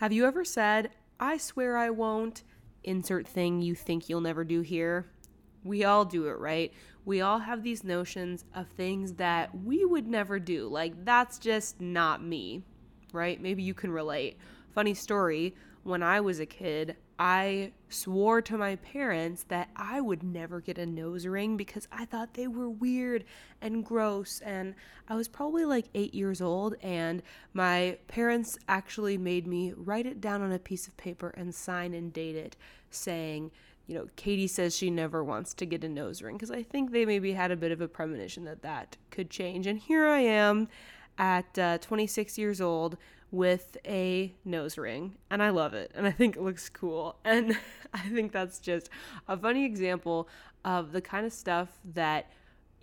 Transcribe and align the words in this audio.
Have 0.00 0.14
you 0.14 0.24
ever 0.24 0.46
said, 0.46 0.92
I 1.20 1.36
swear 1.36 1.76
I 1.76 1.90
won't, 1.90 2.42
insert 2.84 3.28
thing 3.28 3.60
you 3.60 3.74
think 3.74 4.08
you'll 4.08 4.22
never 4.22 4.44
do 4.44 4.62
here? 4.62 5.04
We 5.62 5.84
all 5.84 6.06
do 6.06 6.26
it, 6.28 6.38
right? 6.38 6.72
We 7.04 7.20
all 7.20 7.40
have 7.40 7.62
these 7.62 7.84
notions 7.84 8.46
of 8.54 8.66
things 8.68 9.12
that 9.16 9.54
we 9.62 9.84
would 9.84 10.08
never 10.08 10.38
do. 10.38 10.68
Like, 10.68 11.04
that's 11.04 11.38
just 11.38 11.82
not 11.82 12.24
me, 12.24 12.62
right? 13.12 13.42
Maybe 13.42 13.62
you 13.62 13.74
can 13.74 13.92
relate. 13.92 14.38
Funny 14.74 14.94
story 14.94 15.54
when 15.82 16.02
I 16.02 16.22
was 16.22 16.40
a 16.40 16.46
kid, 16.46 16.96
I 17.22 17.72
swore 17.90 18.40
to 18.40 18.56
my 18.56 18.76
parents 18.76 19.44
that 19.48 19.68
I 19.76 20.00
would 20.00 20.22
never 20.22 20.58
get 20.58 20.78
a 20.78 20.86
nose 20.86 21.26
ring 21.26 21.58
because 21.58 21.86
I 21.92 22.06
thought 22.06 22.32
they 22.32 22.46
were 22.46 22.70
weird 22.70 23.24
and 23.60 23.84
gross. 23.84 24.40
And 24.40 24.74
I 25.06 25.16
was 25.16 25.28
probably 25.28 25.66
like 25.66 25.90
eight 25.94 26.14
years 26.14 26.40
old, 26.40 26.76
and 26.82 27.22
my 27.52 27.98
parents 28.08 28.58
actually 28.68 29.18
made 29.18 29.46
me 29.46 29.74
write 29.76 30.06
it 30.06 30.22
down 30.22 30.40
on 30.40 30.50
a 30.50 30.58
piece 30.58 30.88
of 30.88 30.96
paper 30.96 31.34
and 31.36 31.54
sign 31.54 31.92
and 31.92 32.10
date 32.10 32.36
it 32.36 32.56
saying, 32.90 33.50
you 33.86 33.96
know, 33.96 34.06
Katie 34.16 34.46
says 34.46 34.74
she 34.74 34.88
never 34.88 35.22
wants 35.22 35.52
to 35.54 35.66
get 35.66 35.84
a 35.84 35.90
nose 35.90 36.22
ring 36.22 36.36
because 36.36 36.50
I 36.50 36.62
think 36.62 36.90
they 36.90 37.04
maybe 37.04 37.32
had 37.32 37.50
a 37.50 37.56
bit 37.56 37.70
of 37.70 37.82
a 37.82 37.88
premonition 37.88 38.44
that 38.44 38.62
that 38.62 38.96
could 39.10 39.28
change. 39.28 39.66
And 39.66 39.78
here 39.78 40.06
I 40.06 40.20
am 40.20 40.68
at 41.18 41.58
uh, 41.58 41.76
26 41.78 42.38
years 42.38 42.62
old 42.62 42.96
with 43.30 43.76
a 43.86 44.34
nose 44.44 44.76
ring 44.76 45.16
and 45.30 45.42
I 45.42 45.50
love 45.50 45.74
it 45.74 45.92
and 45.94 46.06
I 46.06 46.10
think 46.10 46.36
it 46.36 46.42
looks 46.42 46.68
cool. 46.68 47.16
And 47.24 47.56
I 47.94 48.08
think 48.08 48.32
that's 48.32 48.58
just 48.58 48.90
a 49.28 49.36
funny 49.36 49.64
example 49.64 50.28
of 50.64 50.92
the 50.92 51.00
kind 51.00 51.26
of 51.26 51.32
stuff 51.32 51.68
that 51.94 52.30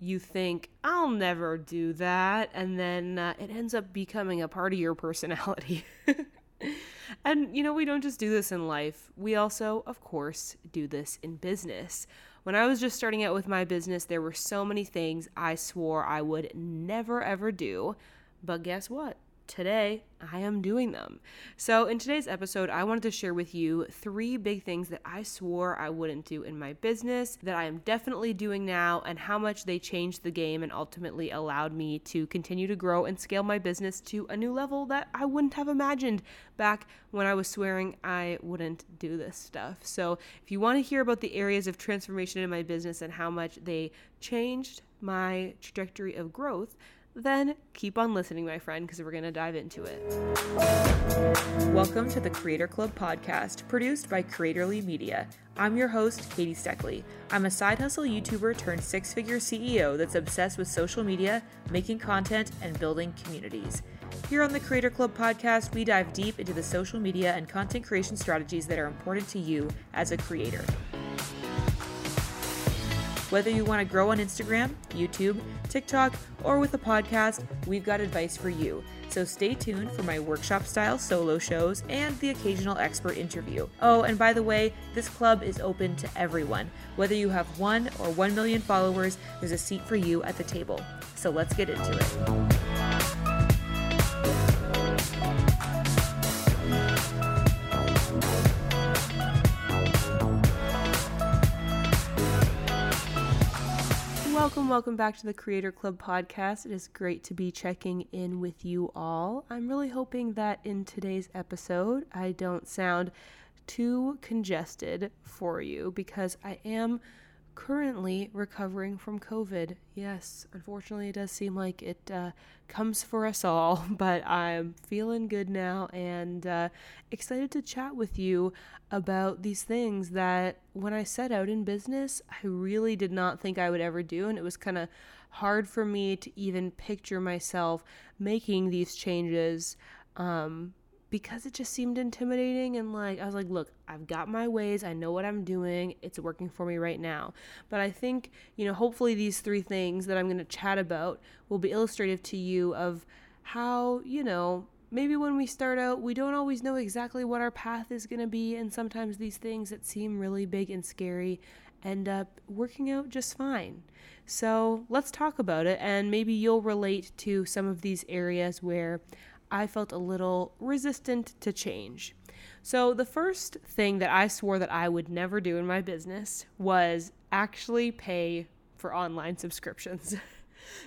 you 0.00 0.18
think 0.18 0.70
I'll 0.84 1.10
never 1.10 1.58
do 1.58 1.92
that 1.94 2.50
and 2.54 2.78
then 2.78 3.18
uh, 3.18 3.34
it 3.38 3.50
ends 3.50 3.74
up 3.74 3.92
becoming 3.92 4.42
a 4.42 4.48
part 4.48 4.72
of 4.72 4.78
your 4.78 4.94
personality. 4.94 5.84
and 7.24 7.54
you 7.56 7.62
know, 7.62 7.74
we 7.74 7.84
don't 7.84 8.02
just 8.02 8.20
do 8.20 8.30
this 8.30 8.52
in 8.52 8.66
life. 8.66 9.10
We 9.16 9.34
also, 9.34 9.82
of 9.86 10.00
course, 10.00 10.56
do 10.72 10.86
this 10.86 11.18
in 11.22 11.36
business. 11.36 12.06
When 12.44 12.54
I 12.54 12.66
was 12.66 12.80
just 12.80 12.96
starting 12.96 13.22
out 13.24 13.34
with 13.34 13.48
my 13.48 13.64
business, 13.64 14.04
there 14.04 14.22
were 14.22 14.32
so 14.32 14.64
many 14.64 14.84
things 14.84 15.28
I 15.36 15.54
swore 15.54 16.04
I 16.06 16.22
would 16.22 16.52
never 16.54 17.22
ever 17.22 17.52
do. 17.52 17.96
But 18.42 18.62
guess 18.62 18.88
what? 18.88 19.16
Today 19.48 20.04
I 20.20 20.40
am 20.40 20.62
doing 20.62 20.92
them. 20.92 21.20
So, 21.56 21.86
in 21.86 21.98
today's 21.98 22.28
episode, 22.28 22.70
I 22.70 22.84
wanted 22.84 23.02
to 23.04 23.10
share 23.10 23.34
with 23.34 23.54
you 23.54 23.86
three 23.90 24.36
big 24.36 24.62
things 24.62 24.88
that 24.88 25.00
I 25.04 25.22
swore 25.22 25.78
I 25.78 25.90
wouldn't 25.90 26.26
do 26.26 26.42
in 26.42 26.58
my 26.58 26.74
business 26.74 27.38
that 27.42 27.56
I 27.56 27.64
am 27.64 27.78
definitely 27.78 28.34
doing 28.34 28.66
now, 28.66 29.02
and 29.06 29.18
how 29.18 29.38
much 29.38 29.64
they 29.64 29.78
changed 29.78 30.22
the 30.22 30.30
game 30.30 30.62
and 30.62 30.72
ultimately 30.72 31.30
allowed 31.30 31.72
me 31.72 31.98
to 32.00 32.26
continue 32.26 32.66
to 32.66 32.76
grow 32.76 33.04
and 33.06 33.18
scale 33.18 33.42
my 33.42 33.58
business 33.58 34.00
to 34.02 34.26
a 34.28 34.36
new 34.36 34.52
level 34.52 34.86
that 34.86 35.08
I 35.14 35.24
wouldn't 35.24 35.54
have 35.54 35.68
imagined 35.68 36.22
back 36.56 36.86
when 37.10 37.26
I 37.26 37.34
was 37.34 37.48
swearing 37.48 37.96
I 38.04 38.38
wouldn't 38.42 38.84
do 38.98 39.16
this 39.16 39.36
stuff. 39.36 39.78
So, 39.82 40.18
if 40.42 40.50
you 40.50 40.60
want 40.60 40.76
to 40.76 40.88
hear 40.88 41.00
about 41.00 41.20
the 41.20 41.34
areas 41.34 41.66
of 41.66 41.78
transformation 41.78 42.42
in 42.42 42.50
my 42.50 42.62
business 42.62 43.02
and 43.02 43.12
how 43.12 43.30
much 43.30 43.58
they 43.64 43.92
changed 44.20 44.82
my 45.00 45.54
trajectory 45.60 46.14
of 46.14 46.32
growth, 46.32 46.76
then 47.22 47.56
keep 47.74 47.98
on 47.98 48.14
listening, 48.14 48.46
my 48.46 48.58
friend, 48.58 48.86
because 48.86 49.02
we're 49.02 49.10
going 49.10 49.24
to 49.24 49.32
dive 49.32 49.56
into 49.56 49.84
it. 49.84 50.00
Welcome 51.72 52.08
to 52.10 52.20
the 52.20 52.30
Creator 52.30 52.68
Club 52.68 52.94
podcast, 52.94 53.66
produced 53.68 54.08
by 54.08 54.22
Creatorly 54.22 54.84
Media. 54.84 55.26
I'm 55.56 55.76
your 55.76 55.88
host, 55.88 56.30
Katie 56.36 56.54
Steckley. 56.54 57.02
I'm 57.32 57.46
a 57.46 57.50
side 57.50 57.78
hustle 57.78 58.04
YouTuber 58.04 58.56
turned 58.56 58.82
six 58.82 59.12
figure 59.12 59.38
CEO 59.38 59.98
that's 59.98 60.14
obsessed 60.14 60.58
with 60.58 60.68
social 60.68 61.02
media, 61.02 61.42
making 61.70 61.98
content, 61.98 62.52
and 62.62 62.78
building 62.78 63.12
communities. 63.24 63.82
Here 64.30 64.42
on 64.42 64.52
the 64.52 64.60
Creator 64.60 64.90
Club 64.90 65.16
podcast, 65.16 65.74
we 65.74 65.84
dive 65.84 66.12
deep 66.12 66.38
into 66.38 66.52
the 66.52 66.62
social 66.62 67.00
media 67.00 67.34
and 67.34 67.48
content 67.48 67.84
creation 67.84 68.16
strategies 68.16 68.66
that 68.68 68.78
are 68.78 68.86
important 68.86 69.28
to 69.28 69.38
you 69.38 69.68
as 69.94 70.12
a 70.12 70.16
creator. 70.16 70.64
Whether 73.30 73.50
you 73.50 73.62
want 73.62 73.80
to 73.80 73.84
grow 73.84 74.10
on 74.10 74.18
Instagram, 74.18 74.74
YouTube, 74.90 75.38
TikTok, 75.68 76.14
or 76.44 76.58
with 76.58 76.72
a 76.72 76.78
podcast, 76.78 77.44
we've 77.66 77.84
got 77.84 78.00
advice 78.00 78.38
for 78.38 78.48
you. 78.48 78.82
So 79.10 79.24
stay 79.24 79.54
tuned 79.54 79.90
for 79.92 80.02
my 80.02 80.18
workshop 80.18 80.64
style 80.64 80.98
solo 80.98 81.38
shows 81.38 81.82
and 81.90 82.18
the 82.20 82.30
occasional 82.30 82.78
expert 82.78 83.18
interview. 83.18 83.68
Oh, 83.82 84.02
and 84.02 84.18
by 84.18 84.32
the 84.32 84.42
way, 84.42 84.72
this 84.94 85.10
club 85.10 85.42
is 85.42 85.60
open 85.60 85.94
to 85.96 86.08
everyone. 86.16 86.70
Whether 86.96 87.14
you 87.14 87.28
have 87.28 87.46
one 87.58 87.90
or 87.98 88.10
one 88.12 88.34
million 88.34 88.62
followers, 88.62 89.18
there's 89.40 89.52
a 89.52 89.58
seat 89.58 89.82
for 89.82 89.96
you 89.96 90.22
at 90.22 90.38
the 90.38 90.44
table. 90.44 90.80
So 91.14 91.28
let's 91.28 91.54
get 91.54 91.68
into 91.68 91.98
it. 91.98 92.67
Welcome, 104.48 104.70
welcome 104.70 104.96
back 104.96 105.18
to 105.18 105.26
the 105.26 105.34
Creator 105.34 105.72
Club 105.72 106.00
podcast. 106.02 106.64
It 106.64 106.72
is 106.72 106.88
great 106.88 107.22
to 107.24 107.34
be 107.34 107.50
checking 107.50 108.06
in 108.12 108.40
with 108.40 108.64
you 108.64 108.90
all. 108.96 109.44
I'm 109.50 109.68
really 109.68 109.90
hoping 109.90 110.32
that 110.32 110.60
in 110.64 110.86
today's 110.86 111.28
episode, 111.34 112.06
I 112.14 112.32
don't 112.32 112.66
sound 112.66 113.10
too 113.66 114.16
congested 114.22 115.12
for 115.22 115.60
you 115.60 115.92
because 115.94 116.38
I 116.42 116.60
am 116.64 117.02
currently 117.58 118.30
recovering 118.32 118.96
from 118.96 119.18
COVID. 119.18 119.74
Yes, 119.96 120.46
unfortunately, 120.52 121.08
it 121.08 121.16
does 121.16 121.32
seem 121.32 121.56
like 121.56 121.82
it 121.82 122.08
uh, 122.08 122.30
comes 122.68 123.02
for 123.02 123.26
us 123.26 123.44
all, 123.44 123.84
but 123.90 124.24
I'm 124.24 124.76
feeling 124.86 125.26
good 125.26 125.50
now 125.50 125.88
and 125.92 126.46
uh, 126.46 126.68
excited 127.10 127.50
to 127.50 127.60
chat 127.60 127.96
with 127.96 128.16
you 128.16 128.52
about 128.92 129.42
these 129.42 129.64
things 129.64 130.10
that 130.10 130.60
when 130.72 130.94
I 130.94 131.02
set 131.02 131.32
out 131.32 131.48
in 131.48 131.64
business, 131.64 132.22
I 132.30 132.46
really 132.46 132.94
did 132.94 133.10
not 133.10 133.40
think 133.40 133.58
I 133.58 133.70
would 133.70 133.80
ever 133.80 134.04
do. 134.04 134.28
And 134.28 134.38
it 134.38 134.44
was 134.44 134.56
kind 134.56 134.78
of 134.78 134.88
hard 135.30 135.68
for 135.68 135.84
me 135.84 136.14
to 136.14 136.40
even 136.40 136.70
picture 136.70 137.20
myself 137.20 137.82
making 138.20 138.70
these 138.70 138.94
changes. 138.94 139.76
Um, 140.16 140.74
because 141.10 141.46
it 141.46 141.54
just 141.54 141.72
seemed 141.72 141.96
intimidating 141.96 142.76
and 142.76 142.92
like 142.92 143.20
I 143.20 143.26
was 143.26 143.34
like, 143.34 143.48
look, 143.48 143.70
I've 143.86 144.06
got 144.06 144.28
my 144.28 144.46
ways. 144.46 144.84
I 144.84 144.92
know 144.92 145.12
what 145.12 145.24
I'm 145.24 145.42
doing. 145.44 145.94
It's 146.02 146.18
working 146.18 146.48
for 146.48 146.66
me 146.66 146.76
right 146.76 147.00
now. 147.00 147.32
But 147.68 147.80
I 147.80 147.90
think, 147.90 148.30
you 148.56 148.66
know, 148.66 148.74
hopefully 148.74 149.14
these 149.14 149.40
three 149.40 149.62
things 149.62 150.06
that 150.06 150.18
I'm 150.18 150.26
going 150.26 150.38
to 150.38 150.44
chat 150.44 150.78
about 150.78 151.20
will 151.48 151.58
be 151.58 151.70
illustrative 151.70 152.22
to 152.24 152.36
you 152.36 152.74
of 152.74 153.06
how, 153.42 154.00
you 154.04 154.22
know, 154.22 154.66
maybe 154.90 155.16
when 155.16 155.36
we 155.36 155.46
start 155.46 155.78
out, 155.78 156.02
we 156.02 156.14
don't 156.14 156.34
always 156.34 156.62
know 156.62 156.76
exactly 156.76 157.24
what 157.24 157.40
our 157.40 157.50
path 157.50 157.90
is 157.90 158.06
going 158.06 158.20
to 158.20 158.26
be 158.26 158.56
and 158.56 158.72
sometimes 158.72 159.16
these 159.16 159.38
things 159.38 159.70
that 159.70 159.86
seem 159.86 160.18
really 160.18 160.44
big 160.44 160.70
and 160.70 160.84
scary 160.84 161.40
end 161.84 162.08
up 162.08 162.40
working 162.48 162.90
out 162.90 163.08
just 163.08 163.36
fine. 163.36 163.82
So, 164.26 164.84
let's 164.90 165.10
talk 165.10 165.38
about 165.38 165.66
it 165.66 165.78
and 165.80 166.10
maybe 166.10 166.34
you'll 166.34 166.60
relate 166.60 167.12
to 167.18 167.46
some 167.46 167.66
of 167.66 167.80
these 167.80 168.04
areas 168.10 168.62
where 168.62 169.00
I 169.50 169.66
felt 169.66 169.92
a 169.92 169.98
little 169.98 170.54
resistant 170.60 171.34
to 171.40 171.52
change. 171.52 172.14
So, 172.62 172.92
the 172.92 173.04
first 173.04 173.56
thing 173.64 173.98
that 173.98 174.10
I 174.10 174.28
swore 174.28 174.58
that 174.58 174.72
I 174.72 174.88
would 174.88 175.08
never 175.08 175.40
do 175.40 175.56
in 175.56 175.66
my 175.66 175.80
business 175.80 176.46
was 176.58 177.12
actually 177.32 177.90
pay 177.90 178.46
for 178.76 178.94
online 178.94 179.36
subscriptions. 179.36 180.16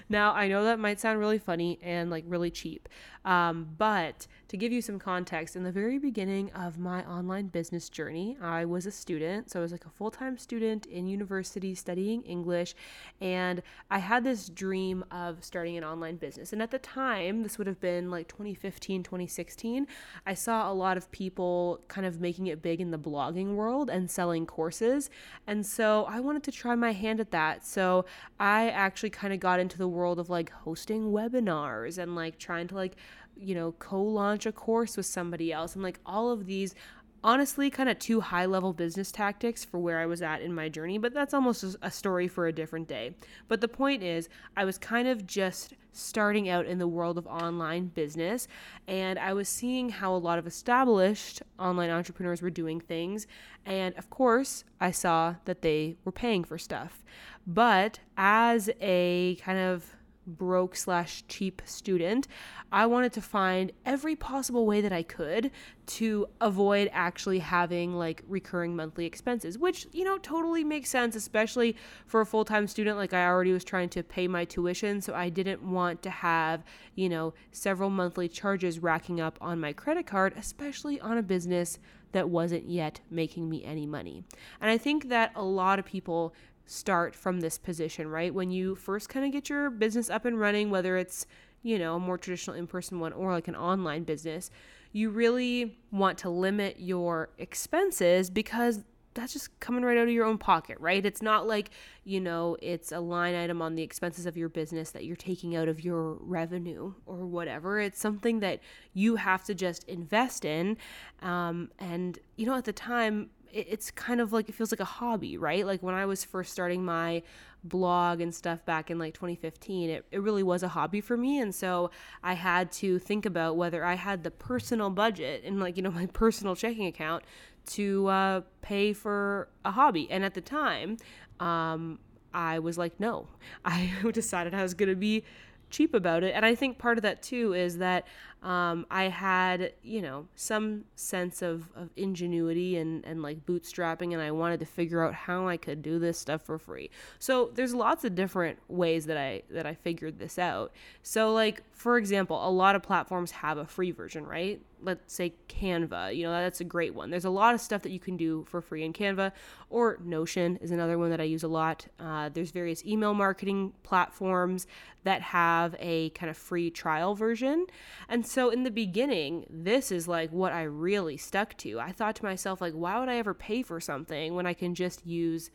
now, 0.09 0.33
I 0.33 0.47
know 0.47 0.63
that 0.63 0.79
might 0.79 0.99
sound 0.99 1.19
really 1.19 1.39
funny 1.39 1.79
and 1.81 2.09
like 2.09 2.23
really 2.27 2.51
cheap, 2.51 2.89
um, 3.23 3.67
but 3.77 4.27
to 4.47 4.57
give 4.57 4.71
you 4.71 4.81
some 4.81 4.99
context, 4.99 5.55
in 5.55 5.63
the 5.63 5.71
very 5.71 5.99
beginning 5.99 6.51
of 6.51 6.77
my 6.77 7.05
online 7.05 7.47
business 7.47 7.87
journey, 7.87 8.35
I 8.41 8.65
was 8.65 8.85
a 8.85 8.91
student. 8.91 9.51
So 9.51 9.59
I 9.59 9.61
was 9.61 9.71
like 9.71 9.85
a 9.85 9.89
full 9.89 10.11
time 10.11 10.37
student 10.37 10.85
in 10.87 11.07
university 11.07 11.75
studying 11.75 12.23
English. 12.23 12.73
And 13.21 13.61
I 13.89 13.99
had 13.99 14.23
this 14.23 14.49
dream 14.49 15.05
of 15.11 15.43
starting 15.43 15.77
an 15.77 15.83
online 15.83 16.17
business. 16.17 16.51
And 16.51 16.61
at 16.61 16.71
the 16.71 16.79
time, 16.79 17.43
this 17.43 17.57
would 17.57 17.67
have 17.67 17.79
been 17.79 18.09
like 18.09 18.27
2015, 18.27 19.03
2016, 19.03 19.87
I 20.25 20.33
saw 20.33 20.71
a 20.71 20.73
lot 20.73 20.97
of 20.97 21.11
people 21.11 21.81
kind 21.87 22.05
of 22.05 22.19
making 22.19 22.47
it 22.47 22.61
big 22.61 22.81
in 22.81 22.91
the 22.91 22.99
blogging 22.99 23.55
world 23.55 23.89
and 23.89 24.09
selling 24.09 24.45
courses. 24.45 25.09
And 25.47 25.65
so 25.65 26.05
I 26.09 26.19
wanted 26.19 26.43
to 26.43 26.51
try 26.51 26.75
my 26.75 26.91
hand 26.91 27.19
at 27.19 27.31
that. 27.31 27.65
So 27.65 28.05
I 28.39 28.69
actually 28.69 29.11
kind 29.11 29.33
of 29.33 29.39
got 29.39 29.59
into 29.59 29.70
the 29.77 29.87
world 29.87 30.19
of 30.19 30.29
like 30.29 30.49
hosting 30.51 31.11
webinars 31.11 31.97
and 31.97 32.15
like 32.15 32.37
trying 32.37 32.67
to 32.67 32.75
like 32.75 32.95
you 33.41 33.55
know, 33.55 33.73
co 33.73 34.01
launch 34.01 34.45
a 34.45 34.51
course 34.51 34.97
with 34.97 35.05
somebody 35.05 35.51
else. 35.51 35.73
And 35.75 35.83
like 35.83 35.99
all 36.05 36.31
of 36.31 36.45
these, 36.45 36.75
honestly, 37.23 37.69
kind 37.69 37.89
of 37.89 37.99
two 37.99 38.21
high 38.21 38.45
level 38.45 38.73
business 38.73 39.11
tactics 39.11 39.63
for 39.63 39.79
where 39.79 39.99
I 39.99 40.05
was 40.05 40.21
at 40.21 40.41
in 40.41 40.53
my 40.53 40.69
journey, 40.69 40.97
but 40.97 41.13
that's 41.13 41.33
almost 41.33 41.75
a 41.81 41.91
story 41.91 42.27
for 42.27 42.47
a 42.47 42.53
different 42.53 42.87
day. 42.87 43.15
But 43.47 43.61
the 43.61 43.67
point 43.67 44.03
is, 44.03 44.29
I 44.55 44.65
was 44.65 44.77
kind 44.77 45.07
of 45.07 45.25
just 45.25 45.73
starting 45.93 46.47
out 46.47 46.65
in 46.65 46.77
the 46.77 46.87
world 46.87 47.17
of 47.17 47.27
online 47.27 47.87
business 47.87 48.47
and 48.87 49.19
I 49.19 49.33
was 49.33 49.49
seeing 49.49 49.89
how 49.89 50.15
a 50.15 50.17
lot 50.17 50.39
of 50.39 50.47
established 50.47 51.41
online 51.59 51.89
entrepreneurs 51.89 52.41
were 52.41 52.49
doing 52.49 52.79
things. 52.79 53.27
And 53.65 53.93
of 53.97 54.09
course, 54.09 54.63
I 54.79 54.91
saw 54.91 55.35
that 55.43 55.61
they 55.61 55.97
were 56.05 56.13
paying 56.13 56.45
for 56.45 56.57
stuff. 56.57 57.03
But 57.45 57.99
as 58.17 58.69
a 58.79 59.35
kind 59.41 59.59
of 59.59 59.95
broke 60.27 60.75
slash 60.75 61.23
cheap 61.27 61.61
student, 61.65 62.27
I 62.71 62.85
wanted 62.85 63.11
to 63.13 63.21
find 63.21 63.71
every 63.85 64.15
possible 64.15 64.65
way 64.65 64.81
that 64.81 64.93
I 64.93 65.03
could 65.03 65.51
to 65.87 66.27
avoid 66.39 66.89
actually 66.93 67.39
having 67.39 67.95
like 67.95 68.23
recurring 68.27 68.75
monthly 68.75 69.05
expenses, 69.05 69.57
which, 69.57 69.87
you 69.91 70.03
know, 70.03 70.17
totally 70.17 70.63
makes 70.63 70.89
sense, 70.89 71.15
especially 71.15 71.75
for 72.05 72.21
a 72.21 72.25
full 72.25 72.45
time 72.45 72.67
student. 72.67 72.97
Like 72.97 73.13
I 73.13 73.25
already 73.25 73.51
was 73.51 73.63
trying 73.63 73.89
to 73.89 74.03
pay 74.03 74.27
my 74.27 74.45
tuition, 74.45 75.01
so 75.01 75.13
I 75.13 75.29
didn't 75.29 75.63
want 75.63 76.01
to 76.03 76.09
have, 76.09 76.63
you 76.95 77.09
know, 77.09 77.33
several 77.51 77.89
monthly 77.89 78.29
charges 78.29 78.79
racking 78.79 79.19
up 79.19 79.37
on 79.41 79.59
my 79.59 79.73
credit 79.73 80.05
card, 80.05 80.33
especially 80.37 80.99
on 81.01 81.17
a 81.17 81.23
business 81.23 81.79
that 82.13 82.29
wasn't 82.29 82.69
yet 82.69 82.99
making 83.09 83.49
me 83.49 83.63
any 83.63 83.85
money. 83.85 84.23
And 84.59 84.69
I 84.69 84.77
think 84.77 85.09
that 85.09 85.31
a 85.35 85.43
lot 85.43 85.79
of 85.79 85.85
people 85.85 86.33
start 86.65 87.15
from 87.15 87.41
this 87.41 87.57
position, 87.57 88.07
right? 88.07 88.33
When 88.33 88.51
you 88.51 88.75
first 88.75 89.09
kind 89.09 89.25
of 89.25 89.31
get 89.31 89.49
your 89.49 89.69
business 89.69 90.09
up 90.09 90.25
and 90.25 90.39
running, 90.39 90.69
whether 90.69 90.97
it's, 90.97 91.25
you 91.63 91.77
know, 91.77 91.95
a 91.95 91.99
more 91.99 92.17
traditional 92.17 92.55
in 92.55 92.67
person 92.67 92.99
one 92.99 93.13
or 93.13 93.31
like 93.31 93.47
an 93.47 93.55
online 93.55 94.03
business, 94.03 94.49
you 94.91 95.09
really 95.09 95.77
want 95.91 96.17
to 96.19 96.29
limit 96.29 96.77
your 96.79 97.29
expenses 97.37 98.29
because 98.29 98.81
that's 99.13 99.33
just 99.33 99.59
coming 99.59 99.83
right 99.83 99.97
out 99.97 100.07
of 100.07 100.13
your 100.13 100.25
own 100.25 100.37
pocket, 100.37 100.77
right? 100.79 101.05
It's 101.05 101.21
not 101.21 101.47
like, 101.47 101.71
you 102.03 102.19
know, 102.19 102.55
it's 102.61 102.91
a 102.91 102.99
line 102.99 103.35
item 103.35 103.61
on 103.61 103.75
the 103.75 103.83
expenses 103.83 104.25
of 104.25 104.37
your 104.37 104.49
business 104.49 104.91
that 104.91 105.05
you're 105.05 105.15
taking 105.15 105.55
out 105.55 105.67
of 105.67 105.83
your 105.83 106.17
revenue 106.21 106.93
or 107.05 107.25
whatever. 107.25 107.79
It's 107.79 107.99
something 107.99 108.39
that 108.39 108.61
you 108.93 109.17
have 109.17 109.43
to 109.45 109.53
just 109.53 109.83
invest 109.85 110.45
in. 110.45 110.77
Um, 111.21 111.71
and, 111.79 112.19
you 112.37 112.45
know, 112.45 112.55
at 112.55 112.65
the 112.65 112.73
time, 112.73 113.29
it's 113.53 113.91
kind 113.91 114.21
of 114.21 114.33
like 114.33 114.49
it 114.49 114.55
feels 114.55 114.71
like 114.71 114.79
a 114.79 114.85
hobby, 114.85 115.37
right? 115.37 115.65
Like 115.65 115.81
when 115.83 115.95
I 115.95 116.05
was 116.05 116.23
first 116.23 116.51
starting 116.51 116.83
my 116.83 117.23
blog 117.63 118.21
and 118.21 118.33
stuff 118.33 118.65
back 118.65 118.89
in 118.89 118.97
like 118.97 119.13
2015, 119.13 119.89
it, 119.89 120.05
it 120.11 120.21
really 120.21 120.43
was 120.43 120.63
a 120.63 120.69
hobby 120.69 121.01
for 121.01 121.15
me. 121.17 121.39
And 121.39 121.53
so 121.53 121.91
I 122.23 122.33
had 122.33 122.71
to 122.73 122.99
think 122.99 123.25
about 123.25 123.57
whether 123.57 123.83
I 123.83 123.95
had 123.95 124.23
the 124.23 124.31
personal 124.31 124.89
budget 124.89 125.43
and 125.43 125.59
like, 125.59 125.77
you 125.77 125.83
know, 125.83 125.91
my 126.01 126.07
personal 126.07 126.55
checking 126.55 126.85
account 126.87 127.23
to 127.67 128.07
uh, 128.07 128.41
pay 128.61 128.93
for 128.93 129.47
a 129.63 129.71
hobby. 129.71 130.09
And 130.09 130.23
at 130.23 130.33
the 130.33 130.41
time, 130.41 130.97
um, 131.39 131.99
I 132.33 132.59
was 132.59 132.77
like, 132.77 132.99
no, 132.99 133.27
I 133.65 133.91
decided 134.11 134.53
I 134.53 134.63
was 134.63 134.73
going 134.73 134.89
to 134.89 134.95
be 134.95 135.23
cheap 135.71 135.93
about 135.93 136.23
it. 136.23 136.33
And 136.35 136.45
I 136.45 136.55
think 136.55 136.77
part 136.77 136.97
of 136.97 137.01
that 137.03 137.21
too 137.21 137.53
is 137.53 137.77
that 137.77 138.05
um, 138.43 138.85
I 138.89 139.03
had, 139.03 139.73
you 139.83 140.01
know, 140.01 140.27
some 140.35 140.85
sense 140.95 141.41
of, 141.41 141.69
of 141.75 141.89
ingenuity 141.95 142.77
and, 142.77 143.05
and 143.05 143.21
like 143.21 143.45
bootstrapping, 143.45 144.13
and 144.13 144.21
I 144.21 144.31
wanted 144.31 144.59
to 144.61 144.65
figure 144.65 145.05
out 145.05 145.13
how 145.13 145.47
I 145.47 145.57
could 145.57 145.81
do 145.81 145.99
this 145.99 146.17
stuff 146.17 146.41
for 146.41 146.57
free. 146.57 146.89
So 147.19 147.51
there's 147.53 147.73
lots 147.75 148.03
of 148.03 148.15
different 148.15 148.57
ways 148.67 149.05
that 149.05 149.17
I 149.17 149.43
that 149.51 149.65
I 149.65 149.75
figured 149.75 150.17
this 150.17 150.39
out. 150.39 150.73
So 151.03 151.33
like 151.33 151.63
for 151.73 151.97
example, 151.97 152.47
a 152.47 152.49
lot 152.49 152.75
of 152.75 152.81
platforms 152.81 153.31
have 153.31 153.57
a 153.57 153.65
free 153.65 153.91
version, 153.91 154.25
right? 154.25 154.59
Let's 154.81 155.13
say 155.13 155.33
Canva, 155.47 156.15
you 156.15 156.23
know, 156.23 156.31
that's 156.31 156.61
a 156.61 156.65
great 156.65 156.93
one. 156.93 157.09
There's 157.09 157.25
a 157.25 157.29
lot 157.29 157.53
of 157.53 157.61
stuff 157.61 157.81
that 157.83 157.91
you 157.91 157.99
can 157.99 158.17
do 158.17 158.45
for 158.49 158.61
free 158.61 158.83
in 158.83 158.93
Canva, 158.93 159.31
or 159.69 159.97
Notion 160.03 160.57
is 160.57 160.71
another 160.71 160.97
one 160.97 161.09
that 161.09 161.21
I 161.21 161.25
use 161.25 161.43
a 161.43 161.47
lot. 161.47 161.87
Uh, 161.99 162.29
there's 162.29 162.51
various 162.51 162.85
email 162.85 163.13
marketing 163.13 163.73
platforms 163.83 164.67
that 165.03 165.21
have 165.21 165.75
a 165.79 166.09
kind 166.11 166.29
of 166.29 166.37
free 166.37 166.69
trial 166.69 167.15
version. 167.15 167.65
And 168.07 168.25
so 168.25 168.49
in 168.49 168.63
the 168.63 168.71
beginning, 168.71 169.45
this 169.49 169.91
is 169.91 170.07
like 170.07 170.31
what 170.31 170.53
I 170.53 170.63
really 170.63 171.17
stuck 171.17 171.57
to. 171.57 171.79
I 171.79 171.91
thought 171.91 172.15
to 172.17 172.25
myself 172.25 172.61
like 172.61 172.73
why 172.73 172.99
would 172.99 173.09
I 173.09 173.17
ever 173.17 173.33
pay 173.33 173.63
for 173.63 173.79
something 173.79 174.35
when 174.35 174.45
I 174.45 174.53
can 174.53 174.75
just 174.75 175.05
use 175.05 175.51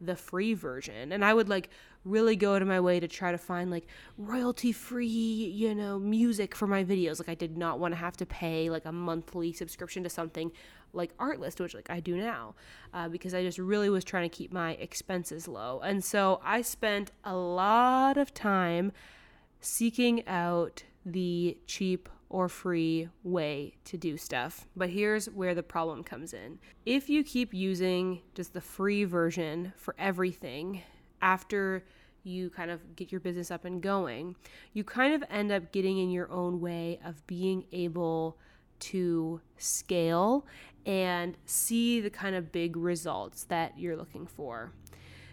the 0.00 0.16
free 0.16 0.54
version? 0.54 1.12
And 1.12 1.24
I 1.24 1.34
would 1.34 1.48
like 1.48 1.70
really 2.04 2.36
go 2.36 2.54
out 2.54 2.62
of 2.62 2.68
my 2.68 2.80
way 2.80 2.98
to 2.98 3.06
try 3.06 3.30
to 3.30 3.38
find 3.38 3.70
like 3.70 3.86
royalty 4.16 4.72
free, 4.72 5.06
you 5.06 5.74
know, 5.74 5.98
music 5.98 6.54
for 6.54 6.66
my 6.66 6.82
videos. 6.84 7.18
Like 7.18 7.28
I 7.28 7.34
did 7.34 7.56
not 7.58 7.78
want 7.78 7.92
to 7.92 7.96
have 7.98 8.16
to 8.18 8.26
pay 8.26 8.70
like 8.70 8.86
a 8.86 8.92
monthly 8.92 9.52
subscription 9.52 10.02
to 10.04 10.10
something 10.10 10.50
like 10.92 11.16
Artlist, 11.18 11.60
which 11.60 11.74
like 11.74 11.90
I 11.90 12.00
do 12.00 12.16
now, 12.16 12.54
uh, 12.94 13.08
because 13.08 13.34
I 13.34 13.42
just 13.42 13.58
really 13.58 13.90
was 13.90 14.04
trying 14.04 14.28
to 14.28 14.34
keep 14.34 14.52
my 14.52 14.72
expenses 14.72 15.46
low. 15.46 15.80
And 15.80 16.02
so 16.02 16.40
I 16.44 16.62
spent 16.62 17.12
a 17.24 17.36
lot 17.36 18.16
of 18.16 18.32
time 18.34 18.92
seeking 19.60 20.26
out 20.26 20.84
the 21.04 21.58
cheap 21.66 22.08
or 22.30 22.48
free 22.48 23.08
way 23.24 23.74
to 23.84 23.98
do 23.98 24.16
stuff. 24.16 24.66
But 24.76 24.90
here's 24.90 25.28
where 25.28 25.54
the 25.54 25.62
problem 25.62 26.02
comes 26.04 26.32
in. 26.32 26.60
If 26.86 27.10
you 27.10 27.22
keep 27.22 27.52
using 27.52 28.22
just 28.34 28.54
the 28.54 28.60
free 28.60 29.04
version 29.04 29.72
for 29.76 29.94
everything 29.98 30.82
after 31.20 31.84
you 32.22 32.48
kind 32.50 32.70
of 32.70 32.96
get 32.96 33.10
your 33.10 33.20
business 33.20 33.50
up 33.50 33.64
and 33.64 33.82
going, 33.82 34.36
you 34.72 34.84
kind 34.84 35.12
of 35.12 35.24
end 35.28 35.50
up 35.50 35.72
getting 35.72 35.98
in 35.98 36.10
your 36.10 36.30
own 36.30 36.60
way 36.60 37.00
of 37.04 37.26
being 37.26 37.64
able 37.72 38.38
to 38.78 39.40
scale 39.58 40.46
and 40.86 41.36
see 41.44 42.00
the 42.00 42.10
kind 42.10 42.36
of 42.36 42.52
big 42.52 42.76
results 42.76 43.44
that 43.44 43.78
you're 43.78 43.96
looking 43.96 44.26
for. 44.26 44.72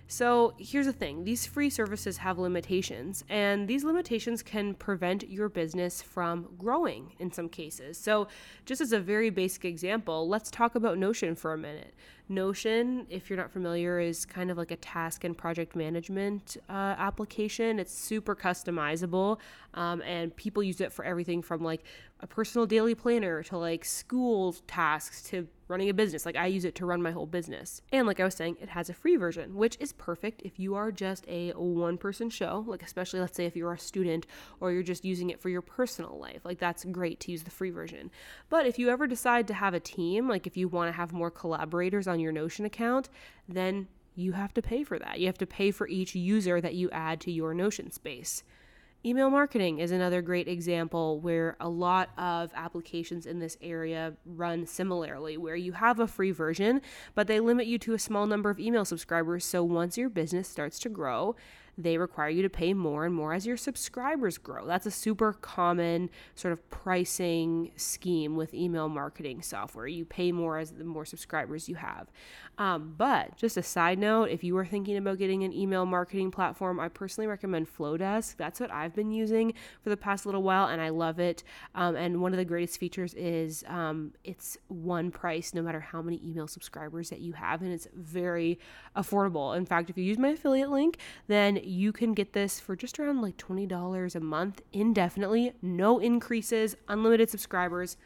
So 0.07 0.53
here's 0.57 0.85
the 0.85 0.93
thing 0.93 1.25
these 1.25 1.45
free 1.45 1.69
services 1.69 2.17
have 2.17 2.39
limitations, 2.39 3.25
and 3.27 3.67
these 3.67 3.83
limitations 3.83 4.41
can 4.41 4.73
prevent 4.73 5.29
your 5.29 5.49
business 5.49 6.01
from 6.01 6.47
growing 6.57 7.11
in 7.19 7.31
some 7.31 7.49
cases. 7.49 7.97
So, 7.97 8.27
just 8.65 8.79
as 8.79 8.93
a 8.93 8.99
very 8.99 9.29
basic 9.29 9.65
example, 9.65 10.27
let's 10.29 10.49
talk 10.49 10.75
about 10.75 10.97
Notion 10.97 11.35
for 11.35 11.53
a 11.53 11.57
minute. 11.57 11.93
Notion, 12.29 13.07
if 13.09 13.29
you're 13.29 13.37
not 13.37 13.51
familiar, 13.51 13.99
is 13.99 14.25
kind 14.25 14.51
of 14.51 14.57
like 14.57 14.71
a 14.71 14.75
task 14.75 15.23
and 15.23 15.37
project 15.37 15.75
management 15.75 16.57
uh, 16.69 16.95
application. 16.97 17.79
It's 17.79 17.93
super 17.93 18.35
customizable, 18.35 19.39
um, 19.73 20.01
and 20.01 20.35
people 20.35 20.61
use 20.61 20.81
it 20.81 20.91
for 20.91 21.05
everything 21.05 21.41
from 21.41 21.63
like 21.63 21.83
a 22.19 22.27
personal 22.27 22.65
daily 22.65 22.95
planner 22.95 23.43
to 23.43 23.57
like 23.57 23.85
school 23.85 24.55
tasks 24.65 25.21
to 25.23 25.47
running 25.67 25.89
a 25.89 25.93
business. 25.93 26.25
Like 26.25 26.37
I 26.37 26.47
use 26.47 26.65
it 26.65 26.75
to 26.75 26.85
run 26.85 27.01
my 27.01 27.11
whole 27.11 27.25
business. 27.25 27.81
And 27.91 28.07
like 28.07 28.19
I 28.19 28.23
was 28.23 28.35
saying, 28.35 28.57
it 28.61 28.69
has 28.69 28.89
a 28.89 28.93
free 28.93 29.17
version, 29.17 29.55
which 29.55 29.77
is 29.79 29.93
perfect 29.93 30.41
if 30.43 30.59
you 30.59 30.75
are 30.75 30.91
just 30.91 31.25
a 31.27 31.51
one 31.51 31.97
person 31.97 32.29
show, 32.29 32.63
like 32.67 32.83
especially 32.83 33.19
let's 33.19 33.35
say 33.35 33.45
if 33.45 33.55
you're 33.55 33.73
a 33.73 33.77
student 33.77 34.25
or 34.59 34.71
you're 34.71 34.83
just 34.83 35.05
using 35.05 35.29
it 35.29 35.41
for 35.41 35.49
your 35.49 35.61
personal 35.61 36.17
life. 36.17 36.41
Like 36.43 36.59
that's 36.59 36.85
great 36.85 37.19
to 37.21 37.31
use 37.31 37.43
the 37.43 37.51
free 37.51 37.69
version. 37.69 38.09
But 38.49 38.65
if 38.65 38.79
you 38.79 38.89
ever 38.89 39.07
decide 39.07 39.47
to 39.49 39.53
have 39.53 39.73
a 39.73 39.79
team, 39.79 40.27
like 40.27 40.47
if 40.47 40.57
you 40.57 40.67
want 40.69 40.87
to 40.87 40.97
have 40.97 41.11
more 41.11 41.29
collaborators 41.29 42.07
on 42.07 42.16
your 42.19 42.31
Notion 42.31 42.65
account, 42.65 43.09
then 43.47 43.87
you 44.15 44.31
have 44.33 44.53
to 44.55 44.61
pay 44.61 44.83
for 44.83 44.97
that. 44.99 45.19
You 45.19 45.27
have 45.27 45.37
to 45.37 45.45
pay 45.45 45.71
for 45.71 45.87
each 45.87 46.15
user 46.15 46.59
that 46.59 46.75
you 46.75 46.89
add 46.91 47.21
to 47.21 47.31
your 47.31 47.53
Notion 47.53 47.91
space. 47.91 48.43
Email 49.05 49.29
marketing 49.29 49.77
is 49.77 49.91
another 49.91 50.23
great 50.23 50.47
example 50.47 51.19
where 51.19 51.55
a 51.59 51.69
lot 51.69 52.09
of 52.17 52.51
applications 52.55 53.27
in 53.27 53.39
this 53.39 53.55
area 53.61 54.13
run 54.25 54.65
similarly, 54.65 55.37
where 55.37 55.55
you 55.55 55.71
have 55.73 55.99
a 55.99 56.07
free 56.07 56.31
version, 56.31 56.81
but 57.13 57.27
they 57.27 57.39
limit 57.39 57.67
you 57.67 57.77
to 57.77 57.93
a 57.93 57.99
small 57.99 58.25
number 58.25 58.49
of 58.49 58.59
email 58.59 58.85
subscribers. 58.85 59.45
So 59.45 59.63
once 59.63 59.97
your 59.97 60.09
business 60.09 60.49
starts 60.49 60.79
to 60.79 60.89
grow, 60.89 61.35
they 61.77 61.97
require 61.97 62.29
you 62.29 62.41
to 62.41 62.49
pay 62.49 62.73
more 62.73 63.05
and 63.05 63.13
more 63.13 63.33
as 63.33 63.45
your 63.45 63.57
subscribers 63.57 64.37
grow. 64.37 64.65
That's 64.65 64.85
a 64.85 64.91
super 64.91 65.33
common 65.33 66.09
sort 66.33 66.51
of 66.51 66.69
pricing 66.69 67.71
scheme 67.75 68.35
with 68.35 68.53
email 68.53 68.89
marketing 68.89 69.41
software. 69.43 69.87
You 69.87 70.03
pay 70.05 70.31
more 70.31 70.57
as 70.57 70.71
the 70.71 70.83
more 70.83 71.05
subscribers 71.05 71.69
you 71.69 71.75
have. 71.75 72.07
Um, 72.57 72.95
but 72.97 73.37
just 73.37 73.55
a 73.57 73.61
side 73.61 73.99
note, 73.99 74.29
if 74.29 74.43
you 74.43 74.57
are 74.57 74.65
thinking 74.65 74.97
about 74.97 75.19
getting 75.19 75.43
an 75.43 75.53
email 75.53 75.85
marketing 75.85 76.31
platform, 76.31 76.79
I 76.79 76.87
personally 76.87 77.27
recommend 77.27 77.67
Flodesk. 77.67 78.35
That's 78.37 78.59
what 78.59 78.71
I've 78.71 78.95
been 78.95 79.11
using 79.11 79.53
for 79.83 79.91
the 79.91 79.97
past 79.97 80.25
little 80.25 80.41
while, 80.41 80.67
and 80.67 80.81
I 80.81 80.89
love 80.89 81.19
it. 81.19 81.43
Um, 81.75 81.95
and 81.95 82.19
one 82.19 82.33
of 82.33 82.37
the 82.37 82.45
greatest 82.45 82.79
features 82.79 83.13
is 83.13 83.63
um, 83.67 84.13
it's 84.23 84.57
one 84.69 85.11
price 85.11 85.53
no 85.53 85.61
matter 85.61 85.79
how 85.79 86.01
many 86.01 86.19
email 86.25 86.47
subscribers 86.47 87.11
that 87.11 87.19
you 87.19 87.33
have, 87.33 87.61
and 87.61 87.71
it's 87.71 87.87
very 87.93 88.57
affordable. 88.95 89.55
In 89.55 89.65
fact, 89.65 89.91
if 89.91 89.97
you 89.97 90.03
use 90.03 90.17
my 90.17 90.29
affiliate 90.29 90.71
link, 90.71 90.97
then 91.27 91.59
you 91.67 91.91
can 91.91 92.13
get 92.13 92.33
this 92.33 92.59
for 92.59 92.75
just 92.75 92.99
around 92.99 93.21
like 93.21 93.37
$20 93.37 94.15
a 94.15 94.19
month 94.19 94.61
indefinitely, 94.73 95.53
no 95.61 95.99
increases, 95.99 96.75
unlimited 96.87 97.29
subscribers. 97.29 97.97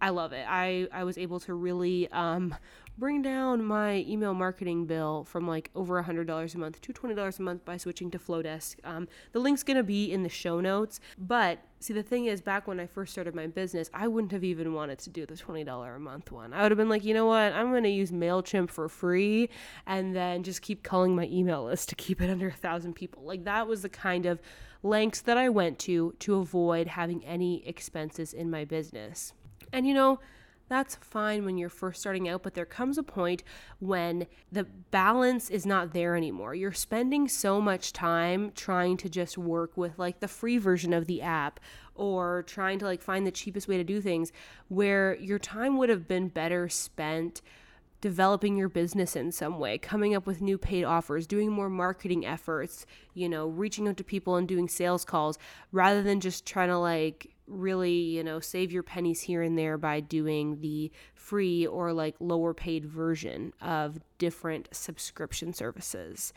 I 0.00 0.10
love 0.10 0.32
it. 0.32 0.44
I, 0.48 0.88
I 0.92 1.04
was 1.04 1.16
able 1.16 1.40
to 1.40 1.54
really 1.54 2.10
um, 2.10 2.54
bring 2.98 3.22
down 3.22 3.64
my 3.64 4.04
email 4.08 4.34
marketing 4.34 4.86
bill 4.86 5.24
from 5.24 5.46
like 5.48 5.70
over 5.74 5.98
a 5.98 6.04
$100 6.04 6.54
a 6.54 6.58
month 6.58 6.80
to 6.80 6.92
$20 6.92 7.38
a 7.38 7.42
month 7.42 7.64
by 7.64 7.76
switching 7.76 8.10
to 8.10 8.18
Flodesk. 8.18 8.76
Um, 8.84 9.08
the 9.32 9.38
link's 9.38 9.62
going 9.62 9.76
to 9.76 9.82
be 9.82 10.12
in 10.12 10.22
the 10.22 10.28
show 10.28 10.60
notes. 10.60 11.00
But 11.18 11.60
see, 11.80 11.94
the 11.94 12.02
thing 12.02 12.26
is, 12.26 12.40
back 12.40 12.66
when 12.66 12.78
I 12.78 12.86
first 12.86 13.12
started 13.12 13.34
my 13.34 13.46
business, 13.46 13.90
I 13.94 14.08
wouldn't 14.08 14.32
have 14.32 14.44
even 14.44 14.74
wanted 14.74 14.98
to 15.00 15.10
do 15.10 15.26
the 15.26 15.34
$20 15.34 15.96
a 15.96 15.98
month 15.98 16.30
one. 16.30 16.52
I 16.52 16.62
would 16.62 16.70
have 16.70 16.78
been 16.78 16.88
like, 16.88 17.04
you 17.04 17.14
know 17.14 17.26
what? 17.26 17.52
I'm 17.52 17.70
going 17.70 17.82
to 17.84 17.88
use 17.88 18.12
MailChimp 18.12 18.70
for 18.70 18.88
free 18.88 19.48
and 19.86 20.14
then 20.14 20.42
just 20.42 20.62
keep 20.62 20.82
calling 20.82 21.16
my 21.16 21.26
email 21.26 21.64
list 21.64 21.88
to 21.90 21.94
keep 21.94 22.20
it 22.20 22.30
under 22.30 22.48
a 22.48 22.52
thousand 22.52 22.94
people. 22.94 23.22
Like 23.24 23.44
that 23.44 23.66
was 23.66 23.82
the 23.82 23.88
kind 23.88 24.26
of 24.26 24.40
lengths 24.82 25.20
that 25.22 25.38
I 25.38 25.48
went 25.48 25.78
to 25.80 26.14
to 26.20 26.36
avoid 26.36 26.88
having 26.88 27.24
any 27.24 27.66
expenses 27.66 28.32
in 28.32 28.50
my 28.50 28.64
business. 28.64 29.32
And 29.72 29.86
you 29.86 29.94
know, 29.94 30.18
that's 30.68 30.96
fine 30.96 31.44
when 31.44 31.58
you're 31.58 31.68
first 31.68 32.00
starting 32.00 32.28
out, 32.28 32.42
but 32.42 32.54
there 32.54 32.64
comes 32.64 32.98
a 32.98 33.02
point 33.02 33.42
when 33.78 34.26
the 34.50 34.64
balance 34.64 35.50
is 35.50 35.66
not 35.66 35.92
there 35.92 36.16
anymore. 36.16 36.54
You're 36.54 36.72
spending 36.72 37.28
so 37.28 37.60
much 37.60 37.92
time 37.92 38.52
trying 38.54 38.96
to 38.98 39.08
just 39.08 39.36
work 39.36 39.76
with 39.76 39.98
like 39.98 40.20
the 40.20 40.28
free 40.28 40.58
version 40.58 40.92
of 40.92 41.06
the 41.06 41.20
app 41.22 41.60
or 41.94 42.42
trying 42.46 42.78
to 42.78 42.84
like 42.84 43.02
find 43.02 43.26
the 43.26 43.30
cheapest 43.30 43.68
way 43.68 43.76
to 43.76 43.84
do 43.84 44.00
things 44.00 44.32
where 44.68 45.16
your 45.16 45.38
time 45.38 45.76
would 45.76 45.88
have 45.88 46.08
been 46.08 46.28
better 46.28 46.68
spent 46.68 47.42
developing 48.02 48.56
your 48.56 48.68
business 48.68 49.16
in 49.16 49.32
some 49.32 49.58
way, 49.58 49.78
coming 49.78 50.14
up 50.14 50.26
with 50.26 50.42
new 50.42 50.58
paid 50.58 50.84
offers, 50.84 51.26
doing 51.26 51.50
more 51.50 51.70
marketing 51.70 52.26
efforts, 52.26 52.84
you 53.14 53.28
know, 53.28 53.46
reaching 53.46 53.88
out 53.88 53.96
to 53.96 54.04
people 54.04 54.36
and 54.36 54.46
doing 54.46 54.68
sales 54.68 55.04
calls 55.04 55.38
rather 55.70 56.02
than 56.02 56.20
just 56.20 56.44
trying 56.44 56.68
to 56.68 56.76
like 56.76 57.28
really, 57.46 57.92
you 57.92 58.24
know, 58.24 58.40
save 58.40 58.72
your 58.72 58.82
pennies 58.82 59.22
here 59.22 59.40
and 59.40 59.56
there 59.56 59.78
by 59.78 60.00
doing 60.00 60.60
the 60.60 60.90
free 61.14 61.66
or 61.66 61.92
like 61.92 62.16
lower 62.18 62.52
paid 62.52 62.84
version 62.84 63.52
of 63.62 64.00
different 64.18 64.68
subscription 64.72 65.54
services. 65.54 66.32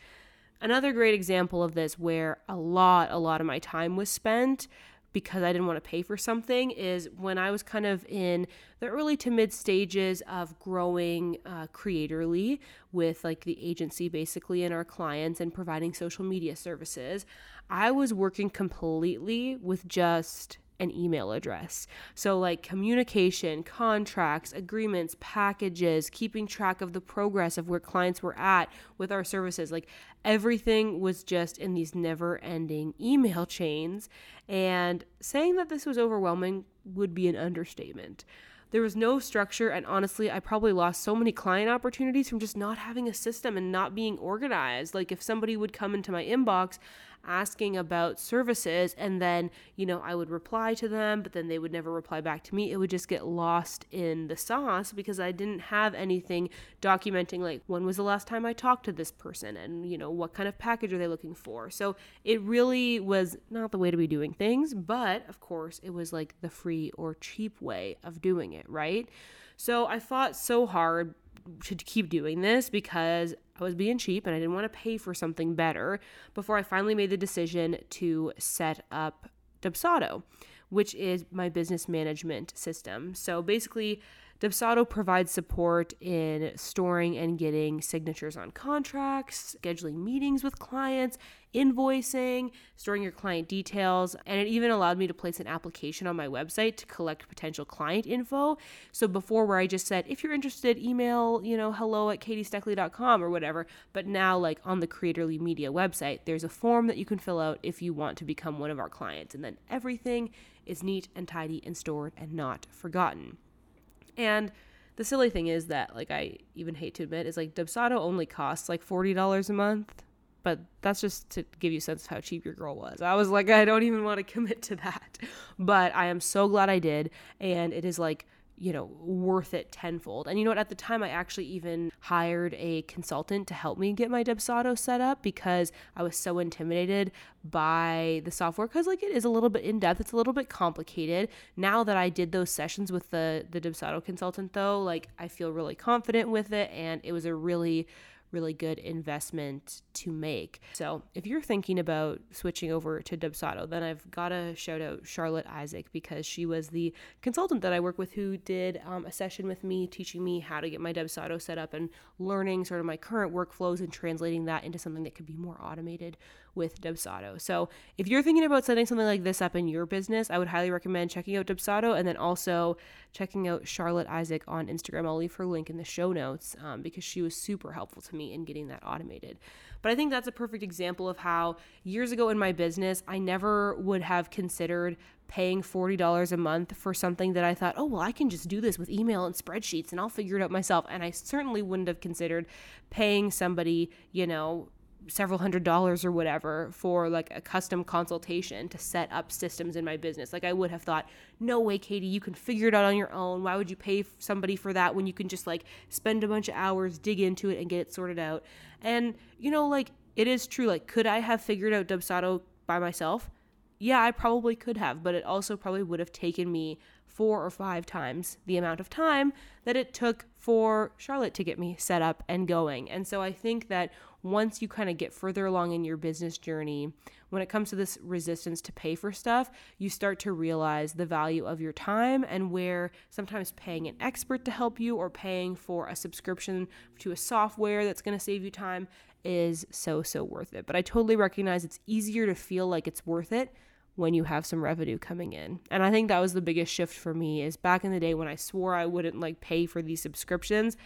Another 0.60 0.92
great 0.92 1.14
example 1.14 1.62
of 1.62 1.74
this 1.74 1.98
where 1.98 2.38
a 2.48 2.56
lot, 2.56 3.10
a 3.10 3.18
lot 3.18 3.40
of 3.40 3.46
my 3.46 3.58
time 3.58 3.96
was 3.96 4.08
spent 4.08 4.68
because 5.16 5.42
I 5.42 5.50
didn't 5.50 5.66
want 5.66 5.82
to 5.82 5.88
pay 5.88 6.02
for 6.02 6.18
something 6.18 6.72
is 6.72 7.08
when 7.16 7.38
I 7.38 7.50
was 7.50 7.62
kind 7.62 7.86
of 7.86 8.04
in 8.04 8.46
the 8.80 8.88
early 8.88 9.16
to 9.16 9.30
mid 9.30 9.50
stages 9.50 10.22
of 10.28 10.58
growing 10.58 11.38
uh, 11.46 11.68
creatorly 11.68 12.58
with 12.92 13.24
like 13.24 13.44
the 13.44 13.56
agency 13.66 14.10
basically 14.10 14.62
and 14.62 14.74
our 14.74 14.84
clients 14.84 15.40
and 15.40 15.54
providing 15.54 15.94
social 15.94 16.22
media 16.22 16.54
services. 16.54 17.24
I 17.70 17.92
was 17.92 18.12
working 18.12 18.50
completely 18.50 19.56
with 19.56 19.88
just 19.88 20.58
an 20.78 20.90
email 20.90 21.32
address. 21.32 21.86
So, 22.14 22.38
like 22.38 22.62
communication, 22.62 23.62
contracts, 23.62 24.52
agreements, 24.52 25.16
packages, 25.20 26.10
keeping 26.10 26.46
track 26.46 26.80
of 26.80 26.92
the 26.92 27.00
progress 27.00 27.58
of 27.58 27.68
where 27.68 27.80
clients 27.80 28.22
were 28.22 28.38
at 28.38 28.70
with 28.98 29.10
our 29.10 29.24
services, 29.24 29.72
like 29.72 29.88
everything 30.24 31.00
was 31.00 31.22
just 31.22 31.58
in 31.58 31.74
these 31.74 31.94
never 31.94 32.38
ending 32.42 32.94
email 33.00 33.46
chains. 33.46 34.08
And 34.48 35.04
saying 35.20 35.56
that 35.56 35.68
this 35.68 35.86
was 35.86 35.98
overwhelming 35.98 36.64
would 36.84 37.14
be 37.14 37.28
an 37.28 37.36
understatement. 37.36 38.24
There 38.72 38.82
was 38.82 38.96
no 38.96 39.20
structure, 39.20 39.68
and 39.68 39.86
honestly, 39.86 40.30
I 40.30 40.40
probably 40.40 40.72
lost 40.72 41.02
so 41.02 41.14
many 41.14 41.30
client 41.30 41.70
opportunities 41.70 42.28
from 42.28 42.40
just 42.40 42.56
not 42.56 42.78
having 42.78 43.08
a 43.08 43.14
system 43.14 43.56
and 43.56 43.70
not 43.70 43.94
being 43.94 44.18
organized. 44.18 44.92
Like, 44.92 45.12
if 45.12 45.22
somebody 45.22 45.56
would 45.56 45.72
come 45.72 45.94
into 45.94 46.10
my 46.10 46.24
inbox 46.24 46.78
asking 47.26 47.76
about 47.76 48.18
services 48.20 48.94
and 48.96 49.20
then, 49.20 49.50
you 49.74 49.84
know, 49.84 50.00
I 50.04 50.14
would 50.14 50.30
reply 50.30 50.74
to 50.74 50.88
them, 50.88 51.22
but 51.22 51.32
then 51.32 51.48
they 51.48 51.58
would 51.58 51.72
never 51.72 51.92
reply 51.92 52.20
back 52.20 52.44
to 52.44 52.54
me. 52.54 52.72
It 52.72 52.76
would 52.76 52.90
just 52.90 53.08
get 53.08 53.26
lost 53.26 53.84
in 53.90 54.28
the 54.28 54.36
sauce 54.36 54.92
because 54.92 55.20
I 55.20 55.32
didn't 55.32 55.58
have 55.58 55.94
anything 55.94 56.48
documenting 56.80 57.40
like 57.40 57.62
when 57.66 57.84
was 57.84 57.96
the 57.96 58.02
last 58.02 58.26
time 58.26 58.46
I 58.46 58.52
talked 58.52 58.84
to 58.86 58.92
this 58.92 59.10
person 59.10 59.56
and, 59.56 59.90
you 59.90 59.98
know, 59.98 60.10
what 60.10 60.32
kind 60.32 60.48
of 60.48 60.58
package 60.58 60.92
are 60.92 60.98
they 60.98 61.08
looking 61.08 61.34
for. 61.34 61.70
So 61.70 61.96
it 62.24 62.40
really 62.40 63.00
was 63.00 63.36
not 63.50 63.72
the 63.72 63.78
way 63.78 63.90
to 63.90 63.96
be 63.96 64.06
doing 64.06 64.32
things, 64.32 64.74
but 64.74 65.28
of 65.28 65.40
course, 65.40 65.80
it 65.82 65.90
was 65.90 66.12
like 66.12 66.34
the 66.40 66.50
free 66.50 66.90
or 66.96 67.14
cheap 67.14 67.60
way 67.60 67.96
of 68.04 68.22
doing 68.22 68.52
it, 68.52 68.68
right? 68.68 69.08
So 69.56 69.86
I 69.86 69.98
fought 69.98 70.36
so 70.36 70.66
hard 70.66 71.14
to 71.64 71.74
keep 71.74 72.08
doing 72.08 72.40
this 72.40 72.70
because 72.70 73.34
I 73.58 73.64
was 73.64 73.74
being 73.74 73.98
cheap 73.98 74.26
and 74.26 74.34
I 74.34 74.38
didn't 74.38 74.54
want 74.54 74.64
to 74.70 74.78
pay 74.78 74.96
for 74.96 75.14
something 75.14 75.54
better 75.54 76.00
before 76.34 76.56
I 76.56 76.62
finally 76.62 76.94
made 76.94 77.10
the 77.10 77.16
decision 77.16 77.78
to 77.90 78.32
set 78.38 78.84
up 78.90 79.28
Dubsado, 79.62 80.22
which 80.68 80.94
is 80.94 81.24
my 81.30 81.48
business 81.48 81.88
management 81.88 82.56
system. 82.56 83.14
So 83.14 83.42
basically, 83.42 84.00
Dubsado 84.40 84.88
provides 84.88 85.30
support 85.30 85.94
in 86.00 86.52
storing 86.56 87.16
and 87.16 87.38
getting 87.38 87.80
signatures 87.80 88.36
on 88.36 88.50
contracts, 88.50 89.56
scheduling 89.62 89.96
meetings 89.96 90.44
with 90.44 90.58
clients, 90.58 91.16
invoicing, 91.54 92.50
storing 92.76 93.02
your 93.02 93.12
client 93.12 93.48
details, 93.48 94.14
and 94.26 94.38
it 94.38 94.46
even 94.46 94.70
allowed 94.70 94.98
me 94.98 95.06
to 95.06 95.14
place 95.14 95.40
an 95.40 95.46
application 95.46 96.06
on 96.06 96.14
my 96.14 96.26
website 96.26 96.76
to 96.76 96.86
collect 96.86 97.28
potential 97.28 97.64
client 97.64 98.06
info. 98.06 98.58
So 98.92 99.08
before 99.08 99.46
where 99.46 99.58
I 99.58 99.66
just 99.66 99.86
said, 99.86 100.04
if 100.06 100.22
you're 100.22 100.34
interested, 100.34 100.76
email, 100.76 101.40
you 101.42 101.56
know, 101.56 101.72
hello 101.72 102.10
at 102.10 102.20
katiesteckley.com 102.20 103.24
or 103.24 103.30
whatever. 103.30 103.66
But 103.94 104.06
now 104.06 104.36
like 104.36 104.60
on 104.66 104.80
the 104.80 104.86
Creatorly 104.86 105.40
Media 105.40 105.72
website, 105.72 106.20
there's 106.26 106.44
a 106.44 106.50
form 106.50 106.88
that 106.88 106.98
you 106.98 107.06
can 107.06 107.18
fill 107.18 107.40
out 107.40 107.58
if 107.62 107.80
you 107.80 107.94
want 107.94 108.18
to 108.18 108.24
become 108.24 108.58
one 108.58 108.70
of 108.70 108.78
our 108.78 108.90
clients. 108.90 109.34
And 109.34 109.42
then 109.42 109.56
everything 109.70 110.30
is 110.66 110.82
neat 110.82 111.08
and 111.14 111.26
tidy 111.26 111.62
and 111.64 111.74
stored 111.74 112.12
and 112.18 112.34
not 112.34 112.66
forgotten. 112.70 113.38
And 114.16 114.52
the 114.96 115.04
silly 115.04 115.30
thing 115.30 115.46
is 115.48 115.66
that, 115.66 115.94
like, 115.94 116.10
I 116.10 116.38
even 116.54 116.74
hate 116.74 116.94
to 116.94 117.02
admit, 117.02 117.26
is 117.26 117.36
like 117.36 117.54
Dubsado 117.54 117.98
only 117.98 118.26
costs 118.26 118.68
like 118.68 118.86
$40 118.86 119.50
a 119.50 119.52
month. 119.52 120.02
But 120.42 120.60
that's 120.80 121.00
just 121.00 121.28
to 121.30 121.44
give 121.58 121.72
you 121.72 121.78
a 121.78 121.80
sense 121.80 122.04
of 122.04 122.08
how 122.08 122.20
cheap 122.20 122.44
your 122.44 122.54
girl 122.54 122.76
was. 122.76 123.02
I 123.02 123.14
was 123.14 123.28
like, 123.28 123.50
I 123.50 123.64
don't 123.64 123.82
even 123.82 124.04
want 124.04 124.18
to 124.18 124.22
commit 124.22 124.62
to 124.62 124.76
that. 124.76 125.18
But 125.58 125.92
I 125.94 126.06
am 126.06 126.20
so 126.20 126.46
glad 126.46 126.70
I 126.70 126.78
did. 126.78 127.10
And 127.40 127.72
it 127.72 127.84
is 127.84 127.98
like 127.98 128.26
you 128.58 128.72
know, 128.72 128.84
worth 129.00 129.52
it 129.54 129.70
tenfold. 129.70 130.26
And 130.26 130.38
you 130.38 130.44
know 130.44 130.50
what? 130.50 130.58
At 130.58 130.68
the 130.68 130.74
time, 130.74 131.02
I 131.02 131.10
actually 131.10 131.46
even 131.46 131.92
hired 132.00 132.54
a 132.54 132.82
consultant 132.82 133.46
to 133.48 133.54
help 133.54 133.78
me 133.78 133.92
get 133.92 134.10
my 134.10 134.24
Dubsado 134.24 134.78
set 134.78 135.00
up 135.00 135.22
because 135.22 135.72
I 135.94 136.02
was 136.02 136.16
so 136.16 136.38
intimidated 136.38 137.12
by 137.44 138.22
the 138.24 138.30
software 138.30 138.66
because 138.66 138.86
like 138.86 139.02
it 139.02 139.12
is 139.12 139.24
a 139.24 139.28
little 139.28 139.50
bit 139.50 139.64
in 139.64 139.78
depth. 139.78 140.00
It's 140.00 140.12
a 140.12 140.16
little 140.16 140.32
bit 140.32 140.48
complicated. 140.48 141.28
Now 141.56 141.84
that 141.84 141.96
I 141.96 142.08
did 142.08 142.32
those 142.32 142.50
sessions 142.50 142.90
with 142.90 143.10
the 143.10 143.46
the 143.50 143.60
Dubsado 143.60 144.02
consultant, 144.02 144.52
though, 144.54 144.80
like 144.80 145.08
I 145.18 145.28
feel 145.28 145.52
really 145.52 145.74
confident 145.74 146.30
with 146.30 146.52
it, 146.52 146.70
and 146.70 147.00
it 147.04 147.12
was 147.12 147.26
a 147.26 147.34
really 147.34 147.86
really 148.32 148.52
good 148.52 148.78
investment 148.78 149.82
to 149.94 150.10
make. 150.10 150.60
So, 150.72 151.02
if 151.14 151.26
you're 151.26 151.42
thinking 151.42 151.78
about 151.78 152.20
switching 152.30 152.72
over 152.72 153.00
to 153.02 153.16
Dubsado, 153.16 153.68
then 153.68 153.82
I've 153.82 154.10
got 154.10 154.30
to 154.30 154.54
shout 154.54 154.80
out 154.80 155.06
Charlotte 155.06 155.46
Isaac 155.46 155.92
because 155.92 156.26
she 156.26 156.46
was 156.46 156.68
the 156.68 156.92
consultant 157.22 157.62
that 157.62 157.72
I 157.72 157.80
work 157.80 157.98
with 157.98 158.12
who 158.12 158.36
did 158.36 158.80
um, 158.86 159.06
a 159.06 159.12
session 159.12 159.46
with 159.46 159.64
me 159.64 159.86
teaching 159.86 160.22
me 160.22 160.40
how 160.40 160.60
to 160.60 160.70
get 160.70 160.80
my 160.80 160.92
Dubsado 160.92 161.40
set 161.40 161.58
up 161.58 161.74
and 161.74 161.88
learning 162.18 162.64
sort 162.64 162.80
of 162.80 162.86
my 162.86 162.96
current 162.96 163.34
workflows 163.34 163.80
and 163.80 163.92
translating 163.92 164.44
that 164.46 164.64
into 164.64 164.78
something 164.78 165.04
that 165.04 165.14
could 165.14 165.26
be 165.26 165.36
more 165.36 165.58
automated 165.62 166.16
with 166.56 166.80
Dubsado. 166.80 167.40
So, 167.40 167.68
if 167.98 168.08
you're 168.08 168.22
thinking 168.22 168.44
about 168.44 168.64
setting 168.64 168.86
something 168.86 169.06
like 169.06 169.22
this 169.22 169.40
up 169.42 169.54
in 169.54 169.68
your 169.68 169.86
business, 169.86 170.30
I 170.30 170.38
would 170.38 170.48
highly 170.48 170.70
recommend 170.70 171.10
checking 171.10 171.36
out 171.36 171.46
Dubsado 171.46 171.96
and 171.96 172.06
then 172.08 172.16
also 172.16 172.76
checking 173.12 173.46
out 173.46 173.68
Charlotte 173.68 174.08
Isaac 174.08 174.42
on 174.48 174.66
Instagram. 174.66 175.06
I'll 175.06 175.16
leave 175.16 175.34
her 175.34 175.46
link 175.46 175.70
in 175.70 175.76
the 175.76 175.84
show 175.84 176.12
notes 176.12 176.56
um, 176.62 176.82
because 176.82 177.04
she 177.04 177.22
was 177.22 177.36
super 177.36 177.72
helpful 177.72 178.02
to 178.02 178.16
me 178.16 178.32
in 178.32 178.44
getting 178.44 178.68
that 178.68 178.82
automated. 178.84 179.38
But 179.82 179.92
I 179.92 179.94
think 179.94 180.10
that's 180.10 180.26
a 180.26 180.32
perfect 180.32 180.62
example 180.62 181.08
of 181.08 181.18
how 181.18 181.56
years 181.84 182.10
ago 182.12 182.28
in 182.28 182.38
my 182.38 182.52
business, 182.52 183.02
I 183.06 183.18
never 183.18 183.74
would 183.76 184.02
have 184.02 184.30
considered 184.30 184.96
paying 185.28 185.62
$40 185.62 186.32
a 186.32 186.36
month 186.36 186.76
for 186.76 186.94
something 186.94 187.32
that 187.32 187.44
I 187.44 187.54
thought, 187.54 187.74
oh, 187.76 187.84
well, 187.84 188.00
I 188.00 188.12
can 188.12 188.30
just 188.30 188.48
do 188.48 188.60
this 188.60 188.78
with 188.78 188.88
email 188.90 189.24
and 189.26 189.34
spreadsheets 189.34 189.90
and 189.90 190.00
I'll 190.00 190.08
figure 190.08 190.36
it 190.36 190.42
out 190.42 190.50
myself. 190.50 190.86
And 190.88 191.02
I 191.02 191.10
certainly 191.10 191.62
wouldn't 191.62 191.88
have 191.88 192.00
considered 192.00 192.46
paying 192.90 193.30
somebody, 193.30 193.90
you 194.12 194.26
know, 194.26 194.68
several 195.08 195.38
hundred 195.38 195.64
dollars 195.64 196.04
or 196.04 196.12
whatever 196.12 196.70
for 196.72 197.08
like 197.08 197.28
a 197.34 197.40
custom 197.40 197.84
consultation 197.84 198.68
to 198.68 198.78
set 198.78 199.10
up 199.12 199.30
systems 199.30 199.76
in 199.76 199.84
my 199.84 199.96
business. 199.96 200.32
Like 200.32 200.44
I 200.44 200.52
would 200.52 200.70
have 200.70 200.82
thought, 200.82 201.08
no 201.40 201.60
way, 201.60 201.78
Katie, 201.78 202.06
you 202.06 202.20
can 202.20 202.34
figure 202.34 202.68
it 202.68 202.74
out 202.74 202.84
on 202.84 202.96
your 202.96 203.12
own. 203.12 203.42
Why 203.42 203.56
would 203.56 203.70
you 203.70 203.76
pay 203.76 204.04
somebody 204.18 204.56
for 204.56 204.72
that 204.72 204.94
when 204.94 205.06
you 205.06 205.12
can 205.12 205.28
just 205.28 205.46
like 205.46 205.64
spend 205.88 206.24
a 206.24 206.28
bunch 206.28 206.48
of 206.48 206.54
hours, 206.54 206.98
dig 206.98 207.20
into 207.20 207.50
it, 207.50 207.58
and 207.58 207.68
get 207.68 207.80
it 207.80 207.92
sorted 207.92 208.18
out? 208.18 208.44
And 208.82 209.14
you 209.38 209.50
know, 209.50 209.68
like 209.68 209.90
it 210.16 210.26
is 210.26 210.46
true. 210.46 210.66
Like, 210.66 210.86
could 210.86 211.06
I 211.06 211.20
have 211.20 211.40
figured 211.40 211.72
out 211.72 211.86
Dubsado 211.86 212.40
by 212.66 212.78
myself? 212.78 213.30
Yeah, 213.78 214.00
I 214.00 214.10
probably 214.10 214.56
could 214.56 214.78
have, 214.78 215.02
but 215.02 215.14
it 215.14 215.24
also 215.24 215.56
probably 215.56 215.82
would 215.82 216.00
have 216.00 216.10
taken 216.12 216.50
me 216.50 216.78
four 217.16 217.42
or 217.42 217.50
five 217.50 217.86
times 217.86 218.36
the 218.44 218.58
amount 218.58 218.78
of 218.78 218.90
time 218.90 219.32
that 219.64 219.74
it 219.74 219.94
took 219.94 220.26
for 220.34 220.92
Charlotte 220.98 221.32
to 221.32 221.42
get 221.42 221.58
me 221.58 221.74
set 221.78 222.02
up 222.02 222.22
and 222.28 222.46
going. 222.46 222.90
And 222.90 223.06
so 223.06 223.22
I 223.22 223.32
think 223.32 223.68
that 223.68 223.90
once 224.22 224.60
you 224.60 224.68
kind 224.68 224.90
of 224.90 224.98
get 224.98 225.14
further 225.14 225.46
along 225.46 225.72
in 225.72 225.82
your 225.82 225.96
business 225.96 226.36
journey, 226.36 226.92
when 227.30 227.40
it 227.40 227.48
comes 227.48 227.70
to 227.70 227.76
this 227.76 227.96
resistance 228.02 228.60
to 228.60 228.72
pay 228.72 228.94
for 228.94 229.12
stuff, 229.12 229.50
you 229.78 229.88
start 229.88 230.18
to 230.20 230.32
realize 230.32 230.92
the 230.92 231.06
value 231.06 231.46
of 231.46 231.58
your 231.58 231.72
time 231.72 232.22
and 232.28 232.50
where 232.50 232.90
sometimes 233.08 233.52
paying 233.52 233.86
an 233.86 233.96
expert 233.98 234.44
to 234.44 234.50
help 234.50 234.78
you 234.78 234.96
or 234.96 235.08
paying 235.08 235.56
for 235.56 235.88
a 235.88 235.96
subscription 235.96 236.68
to 236.98 237.12
a 237.12 237.16
software 237.16 237.86
that's 237.86 238.02
going 238.02 238.16
to 238.16 238.22
save 238.22 238.44
you 238.44 238.50
time 238.50 238.86
is 239.24 239.66
so, 239.70 240.02
so 240.02 240.22
worth 240.22 240.52
it. 240.52 240.66
But 240.66 240.76
I 240.76 240.82
totally 240.82 241.16
recognize 241.16 241.64
it's 241.64 241.80
easier 241.86 242.26
to 242.26 242.34
feel 242.34 242.68
like 242.68 242.86
it's 242.86 243.06
worth 243.06 243.32
it 243.32 243.54
when 243.96 244.14
you 244.14 244.24
have 244.24 244.46
some 244.46 244.62
revenue 244.62 244.98
coming 244.98 245.32
in. 245.32 245.58
And 245.70 245.82
I 245.82 245.90
think 245.90 246.08
that 246.08 246.20
was 246.20 246.32
the 246.32 246.40
biggest 246.40 246.72
shift 246.72 246.94
for 246.94 247.14
me 247.14 247.42
is 247.42 247.56
back 247.56 247.84
in 247.84 247.92
the 247.92 248.00
day 248.00 248.14
when 248.14 248.28
I 248.28 248.36
swore 248.36 248.74
I 248.74 248.86
wouldn't 248.86 249.18
like 249.18 249.40
pay 249.40 249.66
for 249.66 249.82
these 249.82 250.00
subscriptions, 250.00 250.76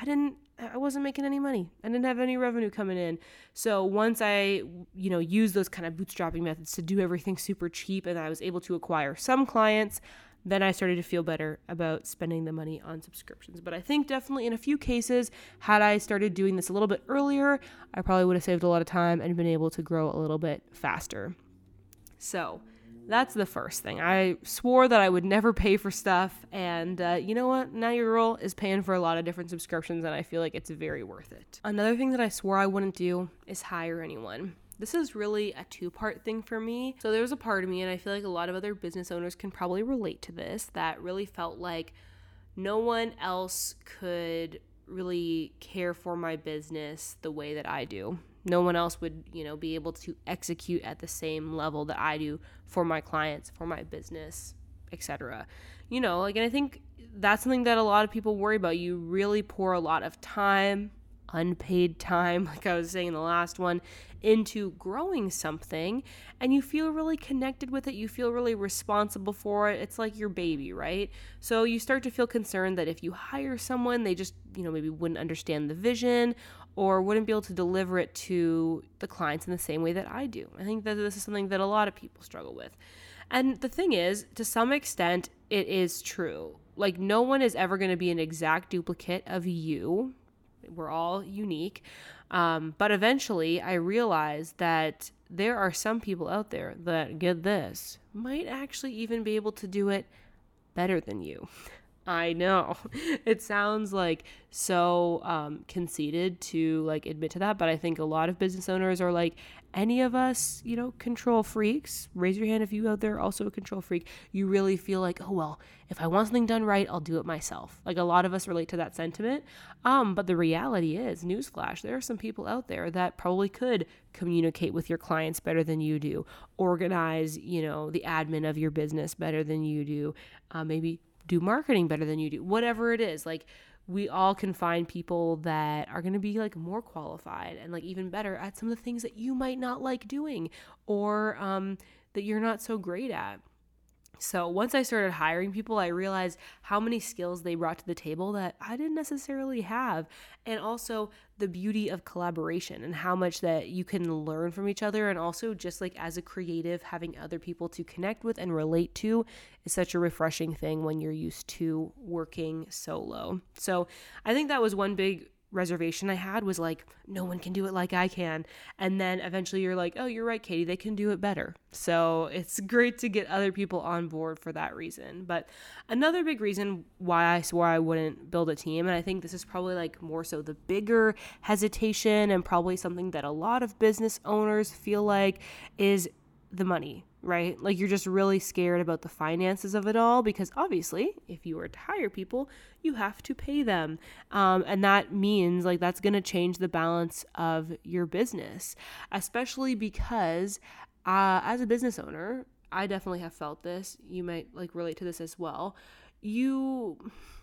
I 0.00 0.04
didn't 0.04 0.36
I 0.60 0.76
wasn't 0.76 1.04
making 1.04 1.24
any 1.24 1.38
money. 1.38 1.70
I 1.84 1.88
didn't 1.88 2.04
have 2.04 2.18
any 2.18 2.36
revenue 2.36 2.68
coming 2.68 2.98
in. 2.98 3.18
So 3.54 3.84
once 3.84 4.20
I, 4.20 4.62
you 4.92 5.08
know, 5.08 5.20
used 5.20 5.54
those 5.54 5.68
kind 5.68 5.86
of 5.86 5.94
bootstrapping 5.94 6.42
methods 6.42 6.72
to 6.72 6.82
do 6.82 6.98
everything 6.98 7.38
super 7.38 7.68
cheap 7.68 8.06
and 8.06 8.18
I 8.18 8.28
was 8.28 8.42
able 8.42 8.60
to 8.62 8.74
acquire 8.74 9.14
some 9.14 9.46
clients, 9.46 10.00
then 10.44 10.62
I 10.62 10.72
started 10.72 10.96
to 10.96 11.02
feel 11.02 11.22
better 11.22 11.60
about 11.68 12.06
spending 12.06 12.44
the 12.44 12.52
money 12.52 12.82
on 12.84 13.02
subscriptions. 13.02 13.60
But 13.60 13.72
I 13.72 13.80
think 13.80 14.08
definitely 14.08 14.46
in 14.46 14.52
a 14.52 14.58
few 14.58 14.78
cases, 14.78 15.30
had 15.60 15.82
I 15.82 15.98
started 15.98 16.34
doing 16.34 16.56
this 16.56 16.70
a 16.70 16.72
little 16.72 16.88
bit 16.88 17.02
earlier, 17.06 17.60
I 17.94 18.02
probably 18.02 18.24
would 18.24 18.36
have 18.36 18.44
saved 18.44 18.64
a 18.64 18.68
lot 18.68 18.80
of 18.80 18.86
time 18.86 19.20
and 19.20 19.36
been 19.36 19.46
able 19.46 19.70
to 19.70 19.82
grow 19.82 20.10
a 20.10 20.18
little 20.18 20.38
bit 20.38 20.62
faster. 20.72 21.36
So, 22.18 22.60
that's 23.08 23.32
the 23.32 23.46
first 23.46 23.82
thing. 23.82 24.00
I 24.00 24.36
swore 24.42 24.86
that 24.86 25.00
I 25.00 25.08
would 25.08 25.24
never 25.24 25.54
pay 25.54 25.78
for 25.78 25.90
stuff, 25.90 26.46
and 26.52 27.00
uh, 27.00 27.18
you 27.20 27.34
know 27.34 27.48
what? 27.48 27.72
Now 27.72 27.88
your 27.88 28.04
girl 28.04 28.38
is 28.40 28.52
paying 28.52 28.82
for 28.82 28.94
a 28.94 29.00
lot 29.00 29.16
of 29.16 29.24
different 29.24 29.48
subscriptions, 29.48 30.04
and 30.04 30.14
I 30.14 30.22
feel 30.22 30.42
like 30.42 30.54
it's 30.54 30.68
very 30.68 31.02
worth 31.02 31.32
it. 31.32 31.58
Another 31.64 31.96
thing 31.96 32.10
that 32.10 32.20
I 32.20 32.28
swore 32.28 32.58
I 32.58 32.66
wouldn't 32.66 32.94
do 32.94 33.30
is 33.46 33.62
hire 33.62 34.02
anyone. 34.02 34.54
This 34.78 34.94
is 34.94 35.14
really 35.14 35.52
a 35.54 35.64
two 35.70 35.90
part 35.90 36.22
thing 36.22 36.42
for 36.42 36.60
me. 36.60 36.96
So 37.00 37.10
there's 37.10 37.32
a 37.32 37.36
part 37.36 37.64
of 37.64 37.70
me, 37.70 37.80
and 37.80 37.90
I 37.90 37.96
feel 37.96 38.12
like 38.12 38.24
a 38.24 38.28
lot 38.28 38.50
of 38.50 38.54
other 38.54 38.74
business 38.74 39.10
owners 39.10 39.34
can 39.34 39.50
probably 39.50 39.82
relate 39.82 40.20
to 40.22 40.32
this, 40.32 40.70
that 40.74 41.00
really 41.00 41.24
felt 41.24 41.58
like 41.58 41.94
no 42.56 42.78
one 42.78 43.14
else 43.20 43.74
could 44.00 44.60
really 44.86 45.52
care 45.60 45.94
for 45.94 46.14
my 46.14 46.36
business 46.36 47.16
the 47.22 47.30
way 47.30 47.54
that 47.54 47.68
I 47.68 47.86
do 47.86 48.18
no 48.48 48.62
one 48.62 48.76
else 48.76 49.00
would 49.00 49.24
you 49.32 49.44
know 49.44 49.56
be 49.56 49.74
able 49.74 49.92
to 49.92 50.14
execute 50.26 50.82
at 50.82 50.98
the 50.98 51.08
same 51.08 51.52
level 51.52 51.84
that 51.84 51.98
i 51.98 52.16
do 52.18 52.40
for 52.66 52.84
my 52.84 53.00
clients 53.00 53.50
for 53.50 53.66
my 53.66 53.82
business 53.82 54.54
etc 54.92 55.46
you 55.88 56.00
know 56.00 56.20
like 56.20 56.36
and 56.36 56.44
i 56.44 56.48
think 56.48 56.82
that's 57.14 57.42
something 57.42 57.64
that 57.64 57.78
a 57.78 57.82
lot 57.82 58.04
of 58.04 58.10
people 58.10 58.36
worry 58.36 58.56
about. 58.56 58.78
You 58.78 58.96
really 58.96 59.42
pour 59.42 59.72
a 59.72 59.80
lot 59.80 60.02
of 60.02 60.20
time 60.20 60.90
unpaid 61.32 61.98
time 61.98 62.44
like 62.54 62.66
i 62.66 62.74
was 62.74 62.90
saying 62.90 63.08
in 63.08 63.14
the 63.14 63.20
last 63.20 63.58
one 63.58 63.80
into 64.20 64.72
growing 64.72 65.30
something 65.30 66.02
and 66.40 66.52
you 66.52 66.60
feel 66.60 66.90
really 66.90 67.16
connected 67.16 67.70
with 67.70 67.86
it 67.86 67.94
you 67.94 68.08
feel 68.08 68.32
really 68.32 68.54
responsible 68.54 69.32
for 69.32 69.70
it 69.70 69.80
it's 69.80 69.98
like 69.98 70.18
your 70.18 70.28
baby 70.28 70.72
right 70.72 71.10
so 71.38 71.62
you 71.62 71.78
start 71.78 72.02
to 72.02 72.10
feel 72.10 72.26
concerned 72.26 72.76
that 72.76 72.88
if 72.88 73.02
you 73.02 73.12
hire 73.12 73.56
someone 73.56 74.02
they 74.02 74.16
just 74.16 74.34
you 74.56 74.64
know 74.64 74.72
maybe 74.72 74.90
wouldn't 74.90 75.18
understand 75.18 75.70
the 75.70 75.74
vision 75.74 76.34
or 76.78 77.02
wouldn't 77.02 77.26
be 77.26 77.32
able 77.32 77.42
to 77.42 77.52
deliver 77.52 77.98
it 77.98 78.14
to 78.14 78.84
the 79.00 79.08
clients 79.08 79.48
in 79.48 79.52
the 79.52 79.58
same 79.58 79.82
way 79.82 79.92
that 79.92 80.08
I 80.08 80.26
do. 80.26 80.48
I 80.56 80.62
think 80.62 80.84
that 80.84 80.94
this 80.94 81.16
is 81.16 81.24
something 81.24 81.48
that 81.48 81.58
a 81.58 81.66
lot 81.66 81.88
of 81.88 81.96
people 81.96 82.22
struggle 82.22 82.54
with. 82.54 82.70
And 83.32 83.60
the 83.60 83.68
thing 83.68 83.92
is, 83.92 84.26
to 84.36 84.44
some 84.44 84.72
extent, 84.72 85.28
it 85.50 85.66
is 85.66 86.00
true. 86.00 86.60
Like, 86.76 86.96
no 86.96 87.20
one 87.20 87.42
is 87.42 87.56
ever 87.56 87.78
going 87.78 87.90
to 87.90 87.96
be 87.96 88.12
an 88.12 88.20
exact 88.20 88.70
duplicate 88.70 89.24
of 89.26 89.44
you. 89.44 90.14
We're 90.74 90.90
all 90.90 91.22
unique. 91.22 91.82
Um, 92.30 92.74
but 92.78 92.90
eventually, 92.90 93.60
I 93.60 93.74
realized 93.74 94.58
that 94.58 95.10
there 95.30 95.56
are 95.56 95.72
some 95.72 96.00
people 96.00 96.28
out 96.28 96.50
there 96.50 96.74
that, 96.84 97.18
get 97.18 97.42
this, 97.42 97.98
might 98.12 98.46
actually 98.46 98.92
even 98.92 99.22
be 99.22 99.36
able 99.36 99.52
to 99.52 99.66
do 99.66 99.88
it 99.88 100.06
better 100.74 101.00
than 101.00 101.22
you. 101.22 101.48
I 102.08 102.32
know. 102.32 102.76
It 103.26 103.42
sounds 103.42 103.92
like 103.92 104.24
so 104.50 105.20
um, 105.22 105.64
conceited 105.68 106.40
to 106.40 106.82
like 106.84 107.04
admit 107.04 107.32
to 107.32 107.38
that, 107.40 107.58
but 107.58 107.68
I 107.68 107.76
think 107.76 107.98
a 107.98 108.04
lot 108.04 108.30
of 108.30 108.38
business 108.38 108.70
owners 108.70 109.02
are 109.02 109.12
like 109.12 109.34
any 109.74 110.00
of 110.00 110.14
us, 110.14 110.62
you 110.64 110.76
know, 110.76 110.94
control 110.98 111.42
freaks. 111.42 112.08
Raise 112.14 112.38
your 112.38 112.46
hand 112.46 112.62
if 112.62 112.72
you 112.72 112.88
out 112.88 113.00
there 113.00 113.20
also 113.20 113.46
a 113.46 113.50
control 113.50 113.82
freak. 113.82 114.08
You 114.32 114.46
really 114.46 114.78
feel 114.78 115.02
like, 115.02 115.20
oh 115.20 115.32
well, 115.32 115.60
if 115.90 116.00
I 116.00 116.06
want 116.06 116.28
something 116.28 116.46
done 116.46 116.64
right, 116.64 116.86
I'll 116.88 117.00
do 117.00 117.18
it 117.18 117.26
myself. 117.26 117.82
Like 117.84 117.98
a 117.98 118.02
lot 118.02 118.24
of 118.24 118.32
us 118.32 118.48
relate 118.48 118.68
to 118.70 118.78
that 118.78 118.96
sentiment. 118.96 119.44
Um, 119.84 120.14
but 120.14 120.26
the 120.26 120.36
reality 120.36 120.96
is, 120.96 121.24
newsflash, 121.24 121.82
there 121.82 121.96
are 121.96 122.00
some 122.00 122.16
people 122.16 122.46
out 122.46 122.68
there 122.68 122.90
that 122.90 123.18
probably 123.18 123.50
could 123.50 123.84
communicate 124.14 124.72
with 124.72 124.88
your 124.88 124.98
clients 124.98 125.40
better 125.40 125.62
than 125.62 125.82
you 125.82 125.98
do, 125.98 126.24
organize, 126.56 127.36
you 127.36 127.60
know, 127.60 127.90
the 127.90 128.04
admin 128.06 128.48
of 128.48 128.56
your 128.56 128.70
business 128.70 129.14
better 129.14 129.44
than 129.44 129.62
you 129.62 129.84
do, 129.84 130.14
uh, 130.52 130.64
maybe 130.64 131.00
do 131.28 131.38
marketing 131.40 131.86
better 131.86 132.04
than 132.04 132.18
you 132.18 132.30
do, 132.30 132.42
whatever 132.42 132.92
it 132.92 133.00
is. 133.00 133.24
Like, 133.24 133.46
we 133.86 134.08
all 134.08 134.34
can 134.34 134.52
find 134.52 134.86
people 134.86 135.36
that 135.36 135.88
are 135.88 136.02
going 136.02 136.12
to 136.12 136.18
be 136.18 136.38
like 136.38 136.54
more 136.54 136.82
qualified 136.82 137.56
and 137.56 137.72
like 137.72 137.82
even 137.82 138.10
better 138.10 138.36
at 138.36 138.56
some 138.56 138.70
of 138.70 138.76
the 138.76 138.82
things 138.82 139.02
that 139.02 139.16
you 139.16 139.34
might 139.34 139.58
not 139.58 139.80
like 139.80 140.06
doing 140.06 140.50
or 140.86 141.36
um, 141.38 141.78
that 142.12 142.22
you're 142.22 142.38
not 142.38 142.60
so 142.60 142.76
great 142.76 143.10
at. 143.10 143.40
So 144.18 144.48
once 144.48 144.74
I 144.74 144.82
started 144.82 145.12
hiring 145.12 145.52
people, 145.52 145.78
I 145.78 145.86
realized 145.88 146.38
how 146.62 146.80
many 146.80 147.00
skills 147.00 147.42
they 147.42 147.54
brought 147.54 147.78
to 147.78 147.86
the 147.86 147.94
table 147.94 148.32
that 148.32 148.56
I 148.60 148.76
didn't 148.76 148.94
necessarily 148.94 149.60
have. 149.62 150.08
And 150.46 150.60
also 150.60 151.10
the 151.38 151.48
beauty 151.48 151.88
of 151.88 152.04
collaboration 152.04 152.82
and 152.82 152.94
how 152.94 153.14
much 153.14 153.40
that 153.40 153.68
you 153.68 153.84
can 153.84 154.12
learn 154.24 154.50
from 154.50 154.68
each 154.68 154.82
other. 154.82 155.08
And 155.08 155.18
also, 155.18 155.54
just 155.54 155.80
like 155.80 155.94
as 155.98 156.16
a 156.16 156.22
creative, 156.22 156.82
having 156.82 157.16
other 157.18 157.38
people 157.38 157.68
to 157.70 157.84
connect 157.84 158.24
with 158.24 158.38
and 158.38 158.54
relate 158.54 158.94
to 158.96 159.24
is 159.64 159.72
such 159.72 159.94
a 159.94 159.98
refreshing 159.98 160.54
thing 160.54 160.84
when 160.84 161.00
you're 161.00 161.12
used 161.12 161.46
to 161.48 161.92
working 161.96 162.66
solo. 162.70 163.40
So 163.54 163.86
I 164.24 164.34
think 164.34 164.48
that 164.48 164.62
was 164.62 164.74
one 164.74 164.94
big 164.94 165.28
reservation 165.50 166.10
I 166.10 166.14
had 166.14 166.44
was 166.44 166.58
like, 166.58 166.84
no 167.06 167.24
one 167.24 167.38
can 167.38 167.52
do 167.52 167.66
it 167.66 167.72
like 167.72 167.92
I 167.92 168.08
can. 168.08 168.44
And 168.78 169.00
then 169.00 169.20
eventually 169.20 169.62
you're 169.62 169.76
like, 169.76 169.94
oh, 169.96 170.06
you're 170.06 170.24
right, 170.24 170.42
Katie, 170.42 170.64
they 170.64 170.76
can 170.76 170.94
do 170.94 171.10
it 171.10 171.20
better. 171.20 171.54
So 171.72 172.26
it's 172.26 172.60
great 172.60 172.98
to 172.98 173.08
get 173.08 173.26
other 173.28 173.50
people 173.50 173.80
on 173.80 174.08
board 174.08 174.38
for 174.38 174.52
that 174.52 174.76
reason. 174.76 175.24
But 175.24 175.48
another 175.88 176.22
big 176.22 176.40
reason 176.40 176.84
why 176.98 177.34
I 177.34 177.40
swore 177.40 177.66
I 177.66 177.78
wouldn't 177.78 178.30
build 178.30 178.50
a 178.50 178.56
team, 178.56 178.86
and 178.86 178.94
I 178.94 179.02
think 179.02 179.22
this 179.22 179.34
is 179.34 179.44
probably 179.44 179.74
like 179.74 180.02
more 180.02 180.24
so 180.24 180.42
the 180.42 180.54
bigger 180.54 181.14
hesitation 181.40 182.30
and 182.30 182.44
probably 182.44 182.76
something 182.76 183.10
that 183.12 183.24
a 183.24 183.30
lot 183.30 183.62
of 183.62 183.78
business 183.78 184.20
owners 184.24 184.70
feel 184.70 185.02
like 185.02 185.40
is 185.78 186.08
the 186.52 186.64
money 186.64 187.04
right? 187.22 187.60
Like 187.60 187.78
you're 187.78 187.88
just 187.88 188.06
really 188.06 188.38
scared 188.38 188.80
about 188.80 189.02
the 189.02 189.08
finances 189.08 189.74
of 189.74 189.86
it 189.86 189.96
all 189.96 190.22
because 190.22 190.50
obviously, 190.56 191.14
if 191.26 191.46
you 191.46 191.56
were 191.56 191.68
to 191.68 191.78
hire 191.78 192.10
people, 192.10 192.48
you 192.82 192.94
have 192.94 193.22
to 193.24 193.34
pay 193.34 193.62
them. 193.62 193.98
Um, 194.30 194.64
and 194.66 194.84
that 194.84 195.12
means 195.12 195.64
like 195.64 195.80
that's 195.80 196.00
going 196.00 196.12
to 196.12 196.20
change 196.20 196.58
the 196.58 196.68
balance 196.68 197.24
of 197.34 197.72
your 197.82 198.06
business, 198.06 198.76
especially 199.12 199.74
because 199.74 200.60
uh, 201.06 201.40
as 201.42 201.60
a 201.60 201.66
business 201.66 201.98
owner, 201.98 202.46
I 202.70 202.86
definitely 202.86 203.20
have 203.20 203.32
felt 203.32 203.62
this. 203.62 203.96
You 204.08 204.22
might 204.22 204.48
like 204.54 204.74
relate 204.74 204.98
to 204.98 205.04
this 205.04 205.20
as 205.20 205.38
well. 205.38 205.74
You 206.20 206.98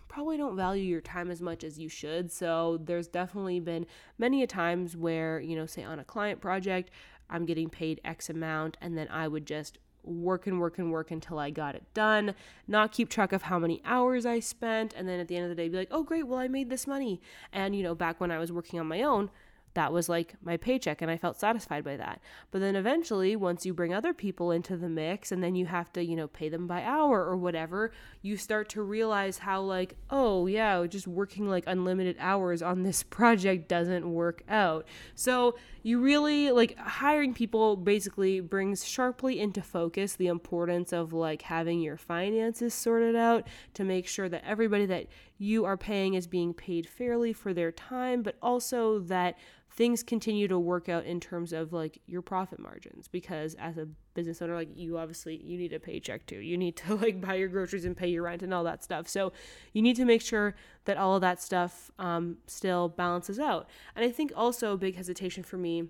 probably 0.08 0.36
don't 0.36 0.56
value 0.56 0.84
your 0.84 1.00
time 1.00 1.30
as 1.30 1.42
much 1.42 1.64
as 1.64 1.78
you 1.78 1.88
should. 1.88 2.30
So 2.30 2.78
there's 2.84 3.08
definitely 3.08 3.60
been 3.60 3.86
many 4.18 4.42
a 4.42 4.46
times 4.46 4.96
where, 4.96 5.40
you 5.40 5.56
know, 5.56 5.66
say 5.66 5.82
on 5.82 5.98
a 5.98 6.04
client 6.04 6.40
project, 6.40 6.90
I'm 7.30 7.46
getting 7.46 7.68
paid 7.68 8.00
X 8.04 8.30
amount, 8.30 8.76
and 8.80 8.96
then 8.96 9.08
I 9.08 9.28
would 9.28 9.46
just 9.46 9.78
work 10.02 10.46
and 10.46 10.60
work 10.60 10.78
and 10.78 10.92
work 10.92 11.10
until 11.10 11.38
I 11.38 11.50
got 11.50 11.74
it 11.74 11.82
done, 11.92 12.34
not 12.68 12.92
keep 12.92 13.08
track 13.08 13.32
of 13.32 13.42
how 13.42 13.58
many 13.58 13.82
hours 13.84 14.24
I 14.24 14.40
spent, 14.40 14.94
and 14.94 15.08
then 15.08 15.18
at 15.18 15.28
the 15.28 15.36
end 15.36 15.44
of 15.44 15.50
the 15.50 15.56
day 15.56 15.68
be 15.68 15.76
like, 15.76 15.88
oh, 15.90 16.04
great, 16.04 16.26
well, 16.26 16.38
I 16.38 16.48
made 16.48 16.70
this 16.70 16.86
money. 16.86 17.20
And, 17.52 17.74
you 17.74 17.82
know, 17.82 17.94
back 17.94 18.20
when 18.20 18.30
I 18.30 18.38
was 18.38 18.52
working 18.52 18.78
on 18.78 18.86
my 18.86 19.02
own, 19.02 19.30
that 19.76 19.92
was 19.92 20.08
like 20.08 20.34
my 20.42 20.56
paycheck 20.56 21.02
and 21.02 21.10
I 21.10 21.18
felt 21.18 21.38
satisfied 21.38 21.84
by 21.84 21.98
that. 21.98 22.20
But 22.50 22.60
then 22.60 22.76
eventually, 22.76 23.36
once 23.36 23.66
you 23.66 23.74
bring 23.74 23.92
other 23.92 24.14
people 24.14 24.50
into 24.50 24.74
the 24.76 24.88
mix 24.88 25.30
and 25.30 25.42
then 25.42 25.54
you 25.54 25.66
have 25.66 25.92
to, 25.92 26.02
you 26.02 26.16
know, 26.16 26.28
pay 26.28 26.48
them 26.48 26.66
by 26.66 26.82
hour 26.82 27.22
or 27.22 27.36
whatever, 27.36 27.92
you 28.22 28.38
start 28.38 28.70
to 28.70 28.82
realize 28.82 29.38
how, 29.38 29.60
like, 29.60 29.96
oh, 30.10 30.46
yeah, 30.46 30.84
just 30.86 31.06
working 31.06 31.46
like 31.46 31.64
unlimited 31.66 32.16
hours 32.18 32.62
on 32.62 32.82
this 32.82 33.02
project 33.16 33.68
doesn't 33.68 34.10
work 34.10 34.42
out. 34.48 34.86
So 35.14 35.56
you 35.82 36.00
really 36.00 36.50
like 36.50 36.76
hiring 36.78 37.34
people 37.34 37.76
basically 37.76 38.40
brings 38.40 38.84
sharply 38.84 39.38
into 39.38 39.62
focus 39.62 40.16
the 40.16 40.26
importance 40.26 40.92
of 40.92 41.12
like 41.12 41.42
having 41.42 41.80
your 41.80 41.96
finances 41.96 42.74
sorted 42.74 43.14
out 43.14 43.46
to 43.74 43.84
make 43.84 44.08
sure 44.08 44.28
that 44.28 44.42
everybody 44.44 44.86
that 44.86 45.06
you 45.38 45.64
are 45.64 45.76
paying 45.76 46.14
is 46.14 46.26
being 46.26 46.54
paid 46.54 46.88
fairly 46.88 47.32
for 47.32 47.52
their 47.52 47.70
time, 47.70 48.22
but 48.22 48.36
also 48.42 49.00
that 49.00 49.36
things 49.76 50.02
continue 50.02 50.48
to 50.48 50.58
work 50.58 50.88
out 50.88 51.04
in 51.04 51.20
terms 51.20 51.52
of 51.52 51.72
like 51.72 52.00
your 52.06 52.22
profit 52.22 52.58
margins 52.58 53.08
because 53.08 53.54
as 53.56 53.76
a 53.76 53.86
business 54.14 54.40
owner 54.40 54.54
like 54.54 54.70
you 54.74 54.96
obviously 54.96 55.36
you 55.44 55.58
need 55.58 55.72
a 55.74 55.78
paycheck 55.78 56.24
too. 56.26 56.38
You 56.38 56.56
need 56.56 56.76
to 56.78 56.94
like 56.94 57.20
buy 57.20 57.34
your 57.34 57.48
groceries 57.48 57.84
and 57.84 57.96
pay 57.96 58.08
your 58.08 58.22
rent 58.22 58.42
and 58.42 58.52
all 58.54 58.64
that 58.64 58.82
stuff. 58.82 59.06
So 59.06 59.32
you 59.74 59.82
need 59.82 59.96
to 59.96 60.06
make 60.06 60.22
sure 60.22 60.54
that 60.86 60.96
all 60.96 61.14
of 61.14 61.20
that 61.20 61.42
stuff 61.42 61.90
um, 61.98 62.38
still 62.46 62.88
balances 62.88 63.38
out. 63.38 63.68
And 63.94 64.04
i 64.04 64.10
think 64.10 64.32
also 64.34 64.72
a 64.72 64.76
big 64.78 64.96
hesitation 64.96 65.42
for 65.42 65.58
me 65.58 65.84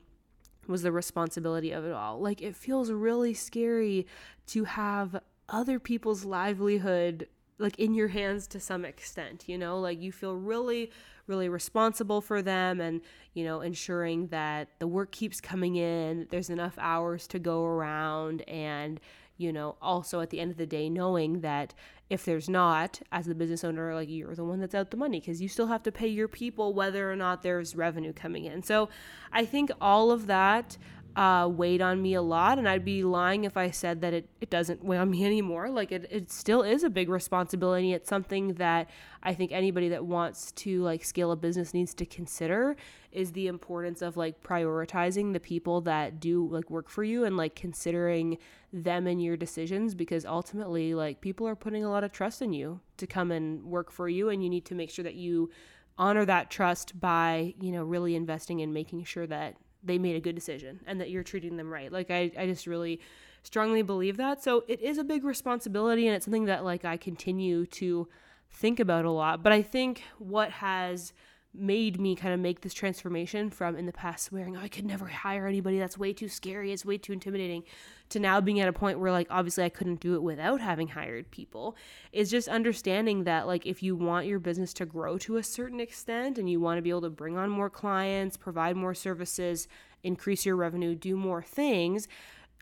was 0.66 0.82
the 0.82 0.90
responsibility 0.90 1.70
of 1.70 1.84
it 1.84 1.92
all. 1.92 2.20
Like 2.20 2.42
it 2.42 2.56
feels 2.56 2.90
really 2.90 3.34
scary 3.34 4.06
to 4.48 4.64
have 4.64 5.20
other 5.48 5.78
people's 5.78 6.24
livelihood 6.24 7.28
like 7.58 7.78
in 7.78 7.94
your 7.94 8.08
hands 8.08 8.46
to 8.46 8.60
some 8.60 8.84
extent 8.84 9.44
you 9.46 9.56
know 9.56 9.78
like 9.78 10.00
you 10.00 10.12
feel 10.12 10.36
really 10.36 10.90
really 11.26 11.48
responsible 11.48 12.20
for 12.20 12.42
them 12.42 12.80
and, 12.80 13.00
you 13.34 13.44
know, 13.44 13.60
ensuring 13.60 14.28
that 14.28 14.68
the 14.78 14.86
work 14.86 15.10
keeps 15.10 15.40
coming 15.40 15.76
in, 15.76 16.26
there's 16.30 16.50
enough 16.50 16.74
hours 16.78 17.26
to 17.28 17.38
go 17.38 17.64
around, 17.64 18.42
and, 18.42 19.00
you 19.36 19.52
know, 19.52 19.76
also 19.82 20.20
at 20.20 20.30
the 20.30 20.40
end 20.40 20.50
of 20.50 20.56
the 20.56 20.66
day, 20.66 20.88
knowing 20.88 21.40
that 21.40 21.74
if 22.08 22.24
there's 22.24 22.48
not, 22.48 23.00
as 23.10 23.26
the 23.26 23.34
business 23.34 23.64
owner, 23.64 23.94
like 23.94 24.08
you're 24.08 24.34
the 24.34 24.44
one 24.44 24.60
that's 24.60 24.74
out 24.74 24.90
the 24.90 24.96
money 24.96 25.18
because 25.18 25.42
you 25.42 25.48
still 25.48 25.66
have 25.66 25.82
to 25.82 25.90
pay 25.90 26.06
your 26.06 26.28
people 26.28 26.72
whether 26.72 27.10
or 27.10 27.16
not 27.16 27.42
there's 27.42 27.74
revenue 27.74 28.12
coming 28.12 28.44
in. 28.44 28.62
So 28.62 28.88
I 29.32 29.44
think 29.44 29.72
all 29.80 30.12
of 30.12 30.28
that 30.28 30.78
uh, 31.16 31.48
weighed 31.50 31.80
on 31.80 32.02
me 32.02 32.12
a 32.12 32.20
lot, 32.20 32.58
and 32.58 32.68
I'd 32.68 32.84
be 32.84 33.02
lying 33.02 33.44
if 33.44 33.56
I 33.56 33.70
said 33.70 34.02
that 34.02 34.12
it, 34.12 34.28
it 34.42 34.50
doesn't 34.50 34.84
weigh 34.84 34.98
on 34.98 35.10
me 35.10 35.24
anymore. 35.26 35.70
Like 35.70 35.90
it, 35.90 36.06
it 36.10 36.30
still 36.30 36.62
is 36.62 36.84
a 36.84 36.90
big 36.90 37.08
responsibility. 37.08 37.94
It's 37.94 38.08
something 38.08 38.54
that 38.54 38.90
I 39.22 39.32
think 39.32 39.50
anybody 39.50 39.88
that 39.88 40.04
wants 40.04 40.52
to 40.52 40.82
like 40.82 41.04
scale 41.04 41.32
a 41.32 41.36
business 41.36 41.72
needs 41.72 41.94
to 41.94 42.06
consider 42.06 42.76
is 43.12 43.32
the 43.32 43.46
importance 43.46 44.02
of 44.02 44.18
like 44.18 44.42
prioritizing 44.42 45.32
the 45.32 45.40
people 45.40 45.80
that 45.80 46.20
do 46.20 46.46
like 46.48 46.70
work 46.70 46.90
for 46.90 47.02
you 47.02 47.24
and 47.24 47.34
like 47.34 47.54
considering 47.56 48.36
them 48.74 49.06
in 49.06 49.18
your 49.18 49.38
decisions 49.38 49.94
because 49.94 50.26
ultimately 50.26 50.94
like 50.94 51.22
people 51.22 51.48
are 51.48 51.56
putting 51.56 51.82
a 51.82 51.90
lot 51.90 52.04
of 52.04 52.12
trust 52.12 52.42
in 52.42 52.52
you 52.52 52.78
to 52.98 53.06
come 53.06 53.30
and 53.30 53.64
work 53.64 53.90
for 53.90 54.06
you 54.06 54.28
and 54.28 54.44
you 54.44 54.50
need 54.50 54.66
to 54.66 54.74
make 54.74 54.90
sure 54.90 55.02
that 55.02 55.14
you 55.14 55.50
honor 55.96 56.26
that 56.26 56.50
trust 56.50 57.00
by 57.00 57.54
you 57.58 57.72
know 57.72 57.82
really 57.82 58.14
investing 58.14 58.60
in 58.60 58.70
making 58.70 59.02
sure 59.02 59.26
that 59.26 59.56
they 59.86 59.98
made 59.98 60.16
a 60.16 60.20
good 60.20 60.34
decision 60.34 60.80
and 60.86 61.00
that 61.00 61.10
you're 61.10 61.22
treating 61.22 61.56
them 61.56 61.72
right. 61.72 61.90
Like 61.90 62.10
I, 62.10 62.30
I 62.38 62.46
just 62.46 62.66
really 62.66 63.00
strongly 63.42 63.82
believe 63.82 64.16
that. 64.16 64.42
So 64.42 64.64
it 64.68 64.80
is 64.80 64.98
a 64.98 65.04
big 65.04 65.24
responsibility 65.24 66.06
and 66.06 66.16
it's 66.16 66.24
something 66.24 66.46
that 66.46 66.64
like 66.64 66.84
I 66.84 66.96
continue 66.96 67.66
to 67.66 68.08
think 68.50 68.80
about 68.80 69.04
a 69.04 69.10
lot. 69.10 69.42
But 69.42 69.52
I 69.52 69.62
think 69.62 70.02
what 70.18 70.50
has 70.50 71.12
made 71.58 72.00
me 72.00 72.14
kind 72.14 72.32
of 72.32 72.40
make 72.40 72.60
this 72.60 72.74
transformation 72.74 73.50
from 73.50 73.76
in 73.76 73.86
the 73.86 73.92
past 73.92 74.24
swearing, 74.24 74.56
oh, 74.56 74.60
I 74.60 74.68
could 74.68 74.84
never 74.84 75.06
hire 75.06 75.46
anybody. 75.46 75.78
That's 75.78 75.98
way 75.98 76.12
too 76.12 76.28
scary. 76.28 76.72
It's 76.72 76.84
way 76.84 76.98
too 76.98 77.12
intimidating. 77.12 77.64
To 78.10 78.20
now 78.20 78.40
being 78.40 78.60
at 78.60 78.68
a 78.68 78.72
point 78.72 79.00
where, 79.00 79.10
like, 79.10 79.26
obviously 79.30 79.64
I 79.64 79.68
couldn't 79.68 80.00
do 80.00 80.14
it 80.14 80.22
without 80.22 80.60
having 80.60 80.88
hired 80.88 81.30
people 81.30 81.76
is 82.12 82.30
just 82.30 82.46
understanding 82.48 83.24
that, 83.24 83.46
like, 83.46 83.66
if 83.66 83.82
you 83.82 83.96
want 83.96 84.26
your 84.26 84.38
business 84.38 84.72
to 84.74 84.86
grow 84.86 85.18
to 85.18 85.36
a 85.36 85.42
certain 85.42 85.80
extent 85.80 86.38
and 86.38 86.48
you 86.48 86.60
want 86.60 86.78
to 86.78 86.82
be 86.82 86.90
able 86.90 87.00
to 87.02 87.10
bring 87.10 87.36
on 87.36 87.50
more 87.50 87.70
clients, 87.70 88.36
provide 88.36 88.76
more 88.76 88.94
services, 88.94 89.66
increase 90.04 90.46
your 90.46 90.56
revenue, 90.56 90.94
do 90.94 91.16
more 91.16 91.42
things, 91.42 92.06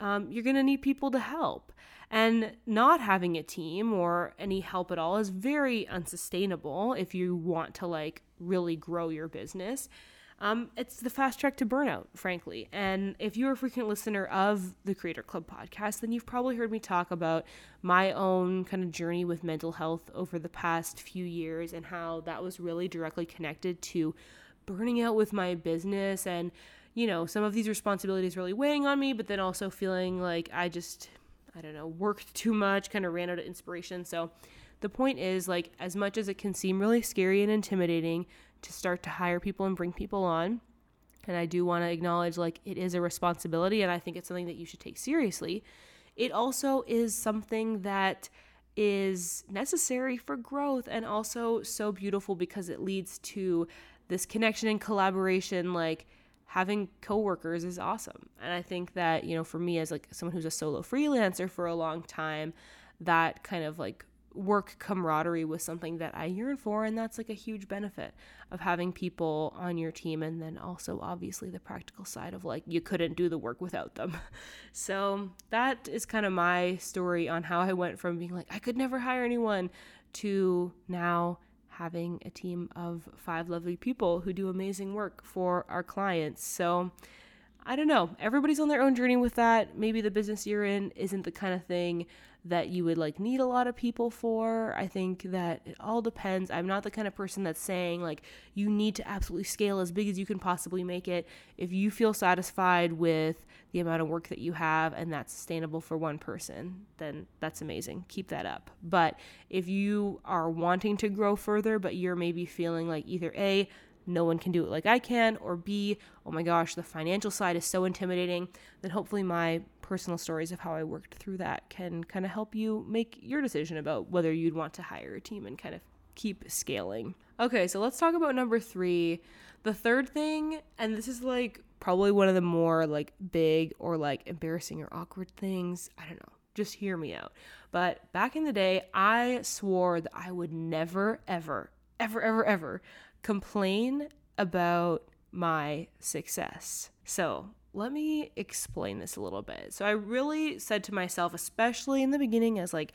um, 0.01 0.31
you're 0.31 0.43
going 0.43 0.57
to 0.57 0.63
need 0.63 0.79
people 0.79 1.11
to 1.11 1.19
help. 1.19 1.73
And 2.15 2.53
not 2.65 3.01
having 3.01 3.37
a 3.37 3.43
team 3.43 3.93
or 3.93 4.35
any 4.39 4.61
help 4.61 4.93
at 4.93 5.01
all 5.01 5.17
is 5.17 5.31
very 5.31 5.89
unsustainable 5.89 6.93
if 6.93 7.13
you 7.13 7.35
want 7.35 7.75
to 7.75 7.89
like 7.89 8.23
really 8.39 8.77
grow 8.77 9.09
your 9.09 9.27
business. 9.27 9.89
Um, 10.39 10.71
it's 10.77 11.01
the 11.01 11.11
fast 11.11 11.41
track 11.41 11.57
to 11.57 11.67
burnout, 11.67 12.07
frankly. 12.15 12.69
And 12.71 13.17
if 13.19 13.37
you're 13.37 13.51
a 13.51 13.57
frequent 13.57 13.89
listener 13.89 14.27
of 14.27 14.77
the 14.85 14.95
Creator 14.95 15.25
Club 15.25 15.49
podcast, 15.49 16.03
then 16.03 16.13
you've 16.13 16.25
probably 16.25 16.55
heard 16.55 16.71
me 16.71 16.79
talk 16.79 17.11
about 17.11 17.47
my 17.83 18.13
own 18.13 18.65
kind 18.65 18.85
of 18.85 18.93
journey 18.93 19.25
with 19.25 19.43
mental 19.43 19.73
health 19.73 20.09
over 20.15 20.39
the 20.39 20.49
past 20.49 21.01
few 21.01 21.25
years 21.25 21.73
and 21.73 21.87
how 21.87 22.21
that 22.27 22.45
was 22.45 22.61
really 22.61 22.87
directly 22.87 23.27
connected 23.27 23.83
to 23.83 24.15
burning 24.67 25.01
out 25.01 25.17
with 25.17 25.33
my 25.33 25.57
business 25.57 26.29
and, 26.29 26.53
you 26.95 27.09
know, 27.09 27.27
some 27.27 27.43
of 27.43 27.55
these 27.55 27.67
responsibilities 27.67 28.37
really 28.37 28.53
weighing 28.53 28.87
on 28.87 29.01
me, 29.01 29.13
but 29.13 29.27
then 29.27 29.41
also 29.41 29.69
feeling 29.69 30.21
like 30.21 30.49
I 30.53 30.69
just 30.69 31.09
I 31.57 31.61
don't 31.61 31.75
know, 31.75 31.87
worked 31.87 32.35
too 32.35 32.53
much, 32.53 32.91
kind 32.91 33.05
of 33.05 33.13
ran 33.13 33.31
out 33.31 33.39
of 33.39 33.45
inspiration. 33.45 34.05
So 34.05 34.31
the 34.81 34.89
point 34.89 35.19
is 35.19 35.49
like 35.49 35.73
as 35.79 35.95
much 35.95 36.19
as 36.19 36.29
it 36.29 36.39
can 36.39 36.55
seem 36.55 36.81
really 36.81 37.03
scary 37.03 37.43
and 37.43 37.51
intimidating 37.51 38.27
to 38.63 38.73
start 38.73 39.03
to 39.05 39.11
hire 39.11 39.41
people 39.41 39.67
and 39.67 39.77
bring 39.77 39.93
people 39.93 40.25
on, 40.25 40.61
and 41.27 41.37
I 41.37 41.47
do 41.47 41.65
want 41.65 41.85
to 41.85 41.91
acknowledge 41.91 42.37
like 42.37 42.61
it 42.65 42.77
is 42.77 42.95
a 42.95 43.01
responsibility 43.01 43.83
and 43.83 43.91
I 43.91 43.99
think 43.99 44.17
it's 44.17 44.29
something 44.29 44.47
that 44.47 44.57
you 44.57 44.67
should 44.67 44.81
take 44.81 44.99
seriously. 44.99 45.63
It 46.17 46.33
also 46.33 46.85
is 46.87 47.15
something 47.15 47.83
that 47.83 48.29
is 48.77 49.45
necessary 49.49 50.17
for 50.17 50.37
growth 50.37 50.89
and 50.91 51.05
also 51.05 51.63
so 51.63 51.93
beautiful 51.93 52.35
because 52.35 52.69
it 52.69 52.81
leads 52.81 53.19
to 53.19 53.69
this 54.09 54.27
connection 54.27 54.69
and 54.69 54.81
collaboration 54.81 55.73
like 55.73 56.07
having 56.47 56.89
coworkers 57.01 57.65
is 57.65 57.79
awesome. 57.79 58.29
And 58.41 58.53
I 58.53 58.63
think 58.63 58.95
that, 58.95 59.25
you 59.25 59.37
know, 59.37 59.45
for 59.45 59.59
me 59.59 59.79
as 59.79 59.91
like 59.91 60.09
someone 60.11 60.35
who's 60.35 60.45
a 60.45 60.51
solo 60.51 60.83
freelancer 60.83 61.51
for 61.51 61.67
a 61.67 61.75
long 61.75 62.03
time, 62.03 62.53
that 63.01 63.43
kind 63.43 63.65
of 63.65 63.79
like 63.79 64.05
work 64.35 64.77
camaraderie 64.79 65.45
was 65.45 65.63
something 65.63 65.99
that 65.99 66.17
I 66.17 66.27
yearn 66.27 66.57
for 66.57 66.85
and 66.85 66.99
that's 66.99 67.19
like 67.19 67.31
a 67.31 67.35
huge 67.35 67.69
benefit 67.69 68.15
of 68.51 68.61
having 68.61 68.93
people 68.93 69.55
on 69.57 69.79
your 69.79 69.93
team 69.93 70.25
and 70.25 70.43
then 70.43 70.59
also 70.59 70.99
obviously 71.01 71.51
the 71.51 71.61
practical 71.61 72.05
side 72.05 72.35
of 72.35 72.45
like 72.45 72.65
you 72.67 72.81
couldn't 72.81 73.17
do 73.17 73.29
the 73.29 73.39
work 73.39 73.61
without 73.61 73.95
them. 73.95 74.17
So 74.77 75.31
that 75.51 75.87
is 75.87 76.05
kind 76.05 76.27
of 76.27 76.33
my 76.33 76.77
story 76.79 77.29
on 77.29 77.45
how 77.45 77.61
I 77.61 77.75
went 77.75 78.01
from 78.01 78.19
being 78.19 78.35
like 78.35 78.49
I 78.51 78.59
could 78.59 78.77
never 78.77 78.99
hire 78.99 79.25
anyone 79.25 79.71
to 80.15 80.73
now 80.89 81.39
having 81.79 82.21
a 82.25 82.31
team 82.31 82.69
of 82.77 83.09
five 83.17 83.49
lovely 83.49 83.77
people 83.77 84.21
who 84.21 84.33
do 84.33 84.49
amazing 84.49 84.95
work 84.95 85.25
for 85.25 85.65
our 85.69 85.83
clients. 85.83 86.45
So 86.45 86.91
I 87.67 87.77
don't 87.77 87.89
know. 87.89 88.11
Everybody's 88.21 88.61
on 88.61 88.69
their 88.69 88.83
own 88.83 88.95
journey 88.95 89.17
with 89.17 89.35
that. 89.35 89.77
Maybe 89.77 90.01
the 90.01 90.11
business 90.11 90.47
you're 90.47 90.65
in 90.65 90.91
isn't 90.97 91.23
the 91.23 91.33
kind 91.33 91.55
of 91.55 91.65
thing 91.65 92.07
that 92.47 92.69
you 92.69 92.85
would 92.85 92.99
like 92.99 93.19
need 93.19 93.41
a 93.41 93.47
lot 93.47 93.67
of 93.67 93.75
people 93.75 94.11
for. 94.11 94.75
I 94.77 94.87
think 94.87 95.23
that 95.25 95.63
it 95.65 95.77
all 95.81 96.03
depends. 96.03 96.51
I'm 96.51 96.67
not 96.67 96.83
the 96.83 96.91
kind 96.91 97.09
of 97.09 97.15
person 97.15 97.43
that's 97.43 97.61
saying 97.61 98.03
like 98.03 98.23
you 98.55 98.69
need 98.69 98.95
to 98.97 99.09
absolutely 99.09 99.45
scale 99.45 99.81
as 99.81 99.93
big 99.93 100.09
as 100.09 100.19
you 100.19 100.27
can 100.27 100.39
possibly 100.39 100.85
make 100.85 101.09
it. 101.09 101.27
If 101.57 101.73
you 101.73 101.91
feel 101.91 102.13
satisfied 102.13 102.93
with 102.93 103.47
the 103.73 103.81
amount 103.81 104.03
of 104.03 104.09
work 104.09 104.29
that 104.29 104.39
you 104.39 104.53
have 104.53 104.93
and 104.93 105.13
that's 105.13 105.33
sustainable 105.33 105.81
for 105.81 105.97
one 105.97 106.19
person, 106.19 106.85
then 106.99 107.27
that's 107.41 107.63
amazing. 107.63 108.05
Keep 108.09 108.29
that 108.29 108.45
up. 108.45 108.71
But 108.83 109.19
if 109.49 109.67
you 109.67 110.21
are 110.25 110.51
wanting 110.51 110.99
to 110.99 111.09
grow 111.09 111.37
further, 111.37 111.79
but 111.79 111.97
you're 111.97 112.17
maybe 112.17 112.45
feeling 112.45 112.89
like 112.89 113.05
either 113.07 113.33
A, 113.37 113.69
no 114.07 114.25
one 114.25 114.39
can 114.39 114.53
do 114.53 114.65
it 114.65 114.71
like 114.71 114.85
I 114.85 114.99
can, 114.99 115.39
or 115.39 115.57
B, 115.57 115.97
oh 116.27 116.31
my 116.31 116.43
gosh, 116.43 116.75
the 116.75 116.83
financial 116.83 117.31
side 117.31 117.57
is 117.57 117.65
so 117.65 117.85
intimidating, 117.85 118.49
then 118.83 118.91
hopefully 118.91 119.23
my 119.23 119.63
personal 119.85 120.17
stories 120.17 120.51
of 120.51 120.61
how 120.61 120.73
I 120.73 120.83
worked 120.83 121.17
through 121.17 121.37
that 121.37 121.69
can 121.69 122.03
kind 122.05 122.25
of 122.25 122.31
help 122.31 122.55
you 122.55 122.87
make 122.89 123.19
your 123.21 123.43
decision 123.43 123.77
about 123.77 124.11
whether 124.11 124.33
you'd 124.33 124.55
want 124.55 124.73
to 124.75 124.83
hire 124.83 125.15
a 125.15 125.21
team 125.21 125.45
and 125.45 125.59
kind 125.59 125.75
of 125.75 125.83
keep 126.15 126.51
scaling. 126.51 127.15
Okay, 127.39 127.69
so 127.69 127.81
let's 127.81 127.99
talk 127.99 128.15
about 128.15 128.35
number 128.35 128.59
three. 128.59 129.21
The 129.63 129.75
third 129.75 130.09
thing, 130.09 130.61
and 130.79 130.97
this 130.97 131.07
is 131.07 131.23
like 131.23 131.61
probably 131.81 132.13
one 132.13 132.29
of 132.29 132.35
the 132.35 132.41
more 132.41 132.87
like 132.87 133.13
big 133.31 133.75
or 133.79 133.99
like 133.99 134.23
embarrassing 134.25 134.83
or 134.83 134.89
awkward 134.91 135.31
things. 135.37 135.91
I 135.99 136.07
don't 136.07 136.19
know. 136.19 136.33
Just 136.55 136.75
hear 136.75 136.97
me 136.97 137.15
out. 137.15 137.33
But 137.71 138.11
back 138.13 138.37
in 138.37 138.45
the 138.45 138.53
day, 138.55 138.85
I 138.95 139.41
swore 139.43 140.01
that 140.01 140.13
I 140.15 140.33
would 140.33 140.53
never, 140.53 141.21
ever, 141.29 141.71
ever, 142.01 142.23
ever, 142.23 142.45
ever 142.47 142.83
complain 143.23 144.09
about 144.39 145.03
my 145.31 145.89
success. 145.99 146.89
So, 147.05 147.51
let 147.75 147.93
me 147.93 148.31
explain 148.37 148.99
this 148.99 149.17
a 149.17 149.21
little 149.21 149.43
bit. 149.43 149.75
So, 149.75 149.85
I 149.85 149.91
really 149.91 150.59
said 150.59 150.85
to 150.85 150.95
myself, 150.95 151.35
especially 151.35 152.03
in 152.03 152.11
the 152.11 152.19
beginning, 152.19 152.59
as 152.59 152.73
like 152.73 152.93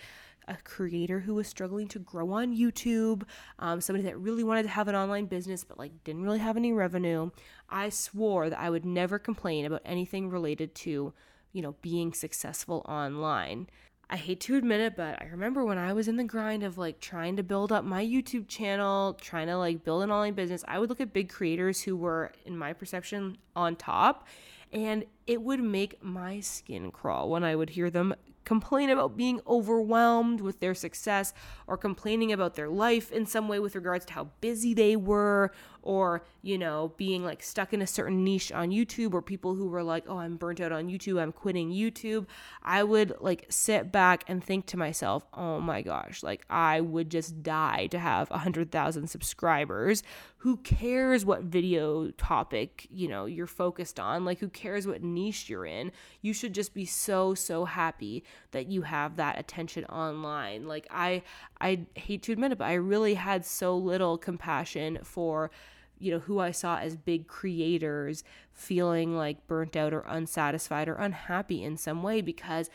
a 0.49 0.57
creator 0.63 1.19
who 1.19 1.35
was 1.35 1.47
struggling 1.47 1.87
to 1.89 1.99
grow 1.99 2.31
on 2.31 2.55
YouTube, 2.55 3.23
um, 3.59 3.79
somebody 3.79 4.03
that 4.05 4.17
really 4.17 4.43
wanted 4.43 4.63
to 4.63 4.69
have 4.69 4.87
an 4.87 4.95
online 4.95 5.25
business 5.25 5.63
but 5.63 5.77
like 5.77 6.03
didn't 6.03 6.23
really 6.23 6.39
have 6.39 6.57
any 6.57 6.73
revenue, 6.73 7.29
I 7.69 7.89
swore 7.89 8.49
that 8.49 8.59
I 8.59 8.69
would 8.69 8.85
never 8.85 9.19
complain 9.19 9.65
about 9.65 9.81
anything 9.85 10.29
related 10.29 10.73
to, 10.75 11.13
you 11.53 11.61
know, 11.61 11.75
being 11.81 12.13
successful 12.13 12.83
online. 12.89 13.67
I 14.11 14.17
hate 14.17 14.39
to 14.41 14.55
admit 14.55 14.81
it, 14.81 14.95
but 14.95 15.21
I 15.21 15.25
remember 15.25 15.63
when 15.63 15.77
I 15.77 15.93
was 15.93 16.07
in 16.07 16.15
the 16.15 16.23
grind 16.23 16.63
of 16.63 16.79
like 16.79 16.99
trying 16.99 17.35
to 17.35 17.43
build 17.43 17.71
up 17.71 17.85
my 17.85 18.03
YouTube 18.03 18.47
channel, 18.47 19.13
trying 19.13 19.45
to 19.47 19.57
like 19.57 19.83
build 19.83 20.01
an 20.01 20.09
online 20.09 20.33
business, 20.33 20.63
I 20.67 20.79
would 20.79 20.89
look 20.89 20.99
at 20.99 21.13
big 21.13 21.29
creators 21.29 21.83
who 21.83 21.95
were, 21.95 22.31
in 22.43 22.57
my 22.57 22.73
perception, 22.73 23.37
on 23.55 23.75
top. 23.75 24.27
And 24.71 25.05
it 25.25 25.41
would 25.41 25.61
make 25.61 26.03
my 26.03 26.39
skin 26.39 26.91
crawl 26.91 27.29
when 27.29 27.43
I 27.43 27.55
would 27.55 27.71
hear 27.71 27.89
them 27.89 28.13
complain 28.45 28.89
about 28.89 29.15
being 29.15 29.39
overwhelmed 29.45 30.41
with 30.41 30.59
their 30.59 30.73
success 30.73 31.33
or 31.67 31.77
complaining 31.77 32.31
about 32.31 32.55
their 32.55 32.69
life 32.69 33.11
in 33.11 33.25
some 33.25 33.47
way 33.47 33.59
with 33.59 33.75
regards 33.75 34.05
to 34.05 34.13
how 34.13 34.29
busy 34.41 34.73
they 34.73 34.95
were 34.95 35.51
or 35.81 36.23
you 36.41 36.57
know 36.57 36.93
being 36.97 37.23
like 37.23 37.43
stuck 37.43 37.73
in 37.73 37.81
a 37.81 37.87
certain 37.87 38.23
niche 38.23 38.51
on 38.51 38.69
YouTube 38.69 39.13
or 39.13 39.21
people 39.21 39.55
who 39.55 39.67
were 39.67 39.83
like 39.83 40.05
oh 40.07 40.17
I'm 40.17 40.37
burnt 40.37 40.59
out 40.59 40.71
on 40.71 40.87
YouTube 40.87 41.21
I'm 41.21 41.31
quitting 41.31 41.71
YouTube 41.71 42.25
I 42.63 42.83
would 42.83 43.13
like 43.19 43.45
sit 43.49 43.91
back 43.91 44.23
and 44.27 44.43
think 44.43 44.65
to 44.67 44.77
myself 44.77 45.25
oh 45.33 45.59
my 45.59 45.81
gosh 45.81 46.23
like 46.23 46.45
I 46.49 46.81
would 46.81 47.09
just 47.09 47.43
die 47.43 47.87
to 47.87 47.99
have 47.99 48.29
100,000 48.29 49.07
subscribers. 49.07 50.03
Who 50.37 50.57
cares 50.57 51.25
what 51.25 51.43
video 51.43 52.11
topic 52.11 52.87
you 52.89 53.07
know 53.07 53.25
you're 53.25 53.47
focused 53.47 53.99
on? 53.99 54.25
Like 54.25 54.39
who 54.39 54.49
cares 54.49 54.87
what 54.87 55.03
niche 55.03 55.49
you're 55.49 55.65
in? 55.65 55.91
You 56.21 56.33
should 56.33 56.53
just 56.53 56.73
be 56.73 56.85
so 56.85 57.33
so 57.33 57.65
happy 57.65 58.23
that 58.51 58.67
you 58.67 58.83
have 58.83 59.17
that 59.17 59.39
attention 59.39 59.85
online. 59.85 60.67
Like 60.67 60.87
I 60.91 61.23
I 61.59 61.85
hate 61.95 62.23
to 62.23 62.31
admit 62.31 62.51
it 62.53 62.57
but 62.57 62.67
I 62.67 62.75
really 62.75 63.15
had 63.15 63.45
so 63.45 63.77
little 63.77 64.17
compassion 64.17 64.99
for 65.03 65.51
you 65.99 66.11
know 66.11 66.19
who 66.19 66.39
I 66.39 66.51
saw 66.51 66.77
as 66.79 66.95
big 66.95 67.27
creators 67.27 68.23
feeling 68.51 69.15
like 69.15 69.45
burnt 69.47 69.75
out 69.75 69.93
or 69.93 70.01
unsatisfied 70.07 70.87
or 70.87 70.95
unhappy 70.95 71.63
in 71.63 71.77
some 71.77 72.03
way 72.03 72.21
because 72.21 72.69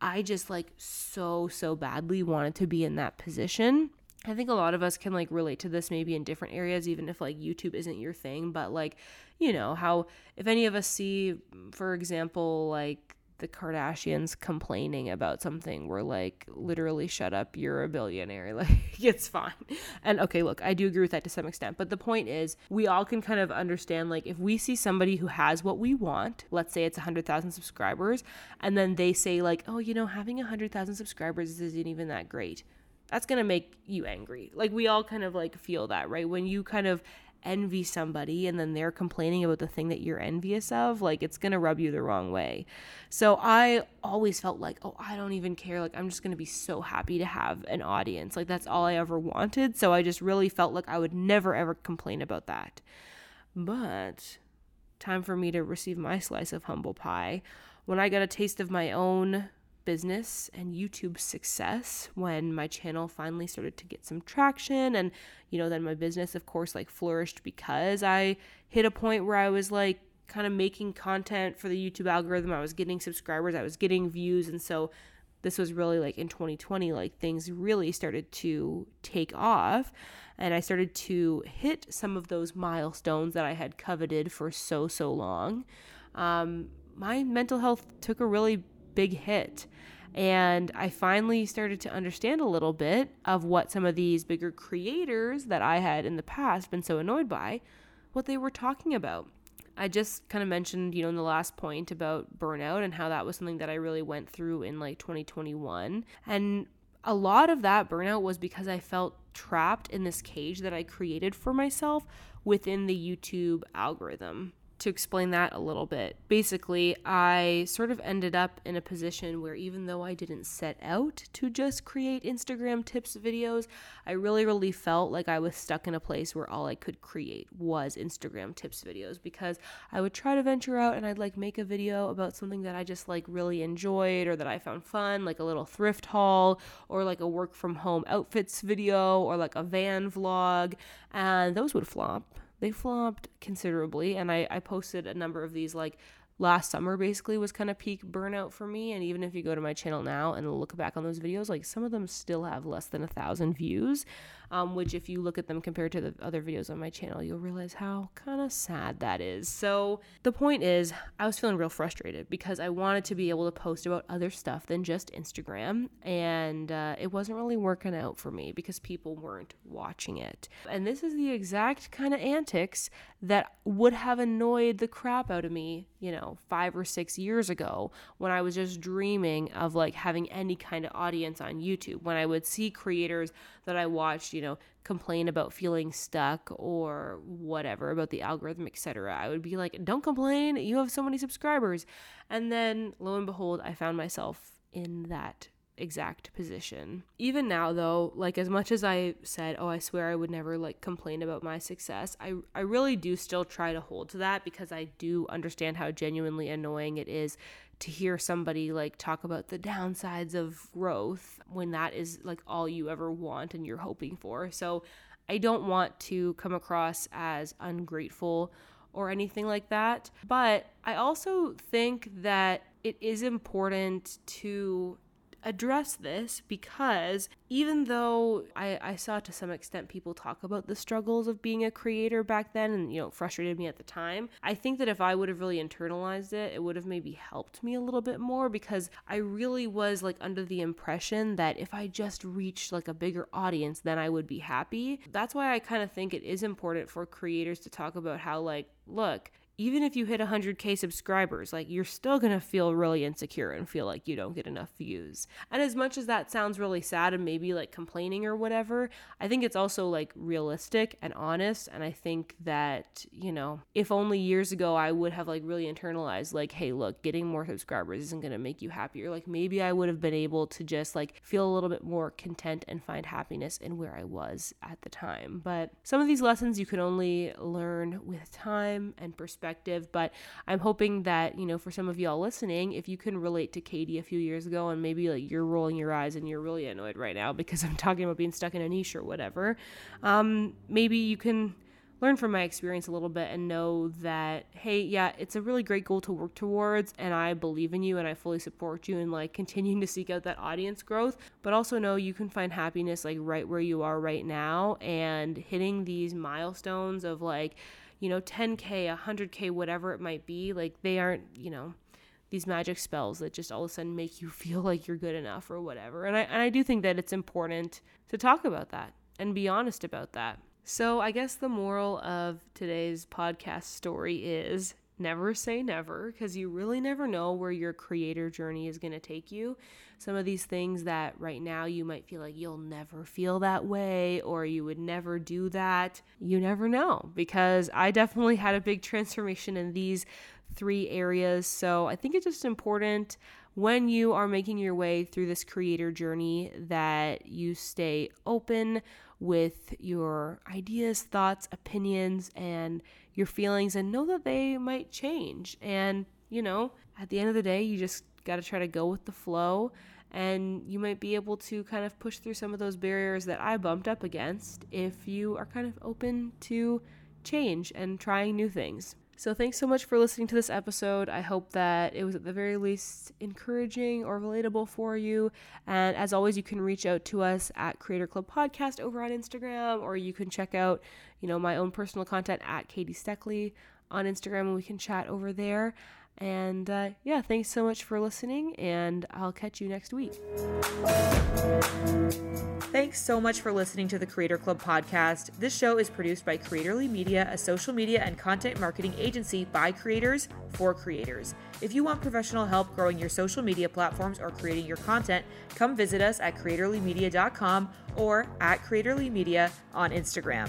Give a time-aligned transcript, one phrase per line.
[0.00, 3.90] I just like so so badly wanted to be in that position
[4.26, 6.86] I think a lot of us can like relate to this maybe in different areas,
[6.88, 8.52] even if like YouTube isn't your thing.
[8.52, 8.96] But like,
[9.38, 11.36] you know, how if any of us see,
[11.72, 17.88] for example, like the Kardashians complaining about something, we're like, literally, shut up, you're a
[17.88, 18.54] billionaire.
[18.60, 19.52] Like, it's fine.
[20.04, 21.78] And okay, look, I do agree with that to some extent.
[21.78, 25.16] But the point is, we all can kind of understand, like, if we see somebody
[25.16, 28.22] who has what we want, let's say it's 100,000 subscribers,
[28.60, 32.64] and then they say, like, oh, you know, having 100,000 subscribers isn't even that great
[33.10, 34.52] that's going to make you angry.
[34.54, 36.28] Like we all kind of like feel that, right?
[36.28, 37.02] When you kind of
[37.44, 41.38] envy somebody and then they're complaining about the thing that you're envious of, like it's
[41.38, 42.66] going to rub you the wrong way.
[43.08, 45.80] So I always felt like, oh, I don't even care.
[45.80, 48.36] Like I'm just going to be so happy to have an audience.
[48.36, 49.76] Like that's all I ever wanted.
[49.76, 52.80] So I just really felt like I would never ever complain about that.
[53.56, 54.38] But
[54.98, 57.42] time for me to receive my slice of humble pie.
[57.86, 59.48] When I got a taste of my own
[59.90, 65.10] business and YouTube success when my channel finally started to get some traction and
[65.50, 68.36] you know then my business of course like flourished because I
[68.68, 69.98] hit a point where I was like
[70.28, 72.52] kind of making content for the YouTube algorithm.
[72.52, 74.92] I was getting subscribers I was getting views and so
[75.42, 79.90] this was really like in 2020 like things really started to take off
[80.38, 84.86] and I started to hit some of those milestones that I had coveted for so
[84.86, 85.64] so long.
[86.14, 88.62] Um, my mental health took a really
[88.94, 89.66] big hit.
[90.14, 94.50] And I finally started to understand a little bit of what some of these bigger
[94.50, 97.60] creators that I had in the past been so annoyed by,
[98.12, 99.28] what they were talking about.
[99.76, 103.08] I just kind of mentioned, you know, in the last point about burnout and how
[103.08, 106.04] that was something that I really went through in like 2021.
[106.26, 106.66] And
[107.04, 110.82] a lot of that burnout was because I felt trapped in this cage that I
[110.82, 112.04] created for myself
[112.44, 116.16] within the YouTube algorithm to explain that a little bit.
[116.28, 120.76] Basically, I sort of ended up in a position where even though I didn't set
[120.82, 123.66] out to just create Instagram tips videos,
[124.06, 127.00] I really, really felt like I was stuck in a place where all I could
[127.00, 129.58] create was Instagram tips videos because
[129.92, 132.74] I would try to venture out and I'd like make a video about something that
[132.74, 136.60] I just like really enjoyed or that I found fun, like a little thrift haul
[136.88, 140.74] or like a work from home outfits video or like a van vlog,
[141.12, 145.74] and those would flop they flopped considerably and I, I posted a number of these
[145.74, 145.98] like
[146.38, 149.54] last summer basically was kind of peak burnout for me and even if you go
[149.54, 152.44] to my channel now and look back on those videos like some of them still
[152.44, 154.06] have less than a thousand views
[154.50, 157.22] um, which if you look at them compared to the other videos on my channel,
[157.22, 159.48] you'll realize how kind of sad that is.
[159.48, 163.50] So the point is, I was feeling real frustrated because I wanted to be able
[163.50, 168.18] to post about other stuff than just Instagram, and uh, it wasn't really working out
[168.18, 170.48] for me because people weren't watching it.
[170.68, 172.90] And this is the exact kind of antics
[173.22, 177.50] that would have annoyed the crap out of me, you know, five or six years
[177.50, 182.02] ago when I was just dreaming of like having any kind of audience on YouTube.
[182.02, 183.32] When I would see creators
[183.66, 189.14] that I watched, you know, complain about feeling stuck or whatever about the algorithm, etc.
[189.14, 191.86] I would be like, "Don't complain, you have so many subscribers."
[192.28, 195.48] And then lo and behold, I found myself in that
[195.80, 197.02] exact position.
[197.18, 200.58] Even now though, like as much as I said, "Oh, I swear I would never
[200.58, 204.44] like complain about my success." I I really do still try to hold to that
[204.44, 207.36] because I do understand how genuinely annoying it is
[207.80, 212.68] to hear somebody like talk about the downsides of growth when that is like all
[212.68, 214.50] you ever want and you're hoping for.
[214.50, 214.84] So
[215.28, 218.52] I don't want to come across as ungrateful
[218.92, 220.10] or anything like that.
[220.26, 224.98] But I also think that it is important to
[225.44, 230.76] address this because even though I, I saw to some extent people talk about the
[230.76, 234.28] struggles of being a creator back then and you know frustrated me at the time
[234.42, 237.62] i think that if i would have really internalized it it would have maybe helped
[237.62, 241.72] me a little bit more because i really was like under the impression that if
[241.74, 245.00] i just reached like a bigger audience then i would be happy.
[245.10, 248.40] That's why i kind of think it is important for creators to talk about how
[248.40, 253.04] like look even if you hit 100k subscribers, like you're still going to feel really
[253.04, 255.26] insecure and feel like you don't get enough views.
[255.50, 258.88] And as much as that sounds really sad and maybe like complaining or whatever,
[259.20, 261.68] I think it's also like realistic and honest.
[261.70, 265.70] And I think that, you know, if only years ago I would have like really
[265.70, 269.10] internalized, like, hey, look, getting more subscribers isn't going to make you happier.
[269.10, 272.12] Like maybe I would have been able to just like feel a little bit more
[272.12, 275.42] content and find happiness in where I was at the time.
[275.44, 279.90] But some of these lessons you can only learn with time and perspective perspective.
[279.92, 280.12] But
[280.46, 283.60] I'm hoping that, you know, for some of y'all listening, if you can relate to
[283.60, 286.66] Katie a few years ago and maybe like you're rolling your eyes and you're really
[286.66, 289.56] annoyed right now because I'm talking about being stuck in a niche or whatever,
[290.02, 291.54] um, maybe you can
[292.00, 295.62] learn from my experience a little bit and know that hey yeah it's a really
[295.62, 298.96] great goal to work towards and i believe in you and i fully support you
[298.96, 302.54] in like continuing to seek out that audience growth but also know you can find
[302.54, 307.54] happiness like right where you are right now and hitting these milestones of like
[308.00, 311.74] you know 10k 100k whatever it might be like they aren't you know
[312.30, 315.14] these magic spells that just all of a sudden make you feel like you're good
[315.14, 316.06] enough or whatever.
[316.06, 319.48] And i and i do think that it's important to talk about that and be
[319.48, 320.40] honest about that.
[320.62, 326.48] So, I guess the moral of today's podcast story is never say never because you
[326.48, 329.56] really never know where your creator journey is going to take you.
[329.98, 333.66] Some of these things that right now you might feel like you'll never feel that
[333.66, 338.60] way or you would never do that, you never know because I definitely had a
[338.60, 340.06] big transformation in these
[340.54, 341.46] three areas.
[341.46, 343.16] So, I think it's just important
[343.54, 348.80] when you are making your way through this creator journey that you stay open
[349.20, 352.82] with your ideas, thoughts, opinions, and
[353.14, 355.56] your feelings, and know that they might change.
[355.60, 358.68] And, you know, at the end of the day, you just got to try to
[358.68, 359.72] go with the flow.
[360.10, 363.40] And you might be able to kind of push through some of those barriers that
[363.40, 366.82] I bumped up against if you are kind of open to
[367.22, 368.96] change and trying new things.
[369.20, 371.10] So, thanks so much for listening to this episode.
[371.10, 375.30] I hope that it was at the very least encouraging or relatable for you.
[375.66, 379.10] And as always, you can reach out to us at Creator Club Podcast over on
[379.10, 380.80] Instagram, or you can check out,
[381.20, 383.52] you know, my own personal content at Katie Steckly
[383.90, 385.74] on Instagram, and we can chat over there.
[386.20, 390.12] And uh, yeah, thanks so much for listening, and I'll catch you next week.
[392.72, 395.30] Thanks so much for listening to the Creator Club podcast.
[395.40, 399.72] This show is produced by Creatorly Media, a social media and content marketing agency by
[399.72, 401.34] creators for creators.
[401.62, 405.24] If you want professional help growing your social media platforms or creating your content,
[405.56, 410.48] come visit us at creatorlymedia.com or at Creatorly Media on Instagram.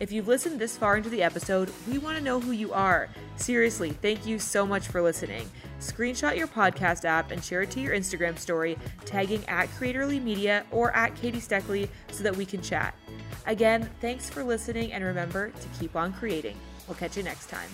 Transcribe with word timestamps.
If 0.00 0.12
you've 0.12 0.28
listened 0.28 0.60
this 0.60 0.76
far 0.76 0.96
into 0.96 1.10
the 1.10 1.22
episode, 1.22 1.72
we 1.90 1.98
want 1.98 2.16
to 2.16 2.22
know 2.22 2.38
who 2.38 2.52
you 2.52 2.72
are. 2.72 3.08
Seriously, 3.36 3.90
thank 3.90 4.26
you 4.26 4.38
so 4.38 4.64
much 4.64 4.86
for 4.86 5.02
listening. 5.02 5.50
Screenshot 5.80 6.36
your 6.36 6.46
podcast 6.46 7.04
app 7.04 7.32
and 7.32 7.42
share 7.42 7.62
it 7.62 7.70
to 7.72 7.80
your 7.80 7.94
Instagram 7.94 8.38
story, 8.38 8.78
tagging 9.04 9.44
at 9.48 9.68
Creatorly 9.70 10.22
Media 10.22 10.64
or 10.70 10.94
at 10.94 11.16
Katie 11.16 11.40
Steckly 11.40 11.88
so 12.12 12.22
that 12.22 12.36
we 12.36 12.46
can 12.46 12.62
chat. 12.62 12.94
Again, 13.46 13.90
thanks 14.00 14.30
for 14.30 14.44
listening 14.44 14.92
and 14.92 15.02
remember 15.02 15.50
to 15.50 15.80
keep 15.80 15.96
on 15.96 16.12
creating. 16.12 16.56
We'll 16.86 16.96
catch 16.96 17.16
you 17.16 17.22
next 17.22 17.48
time. 17.48 17.68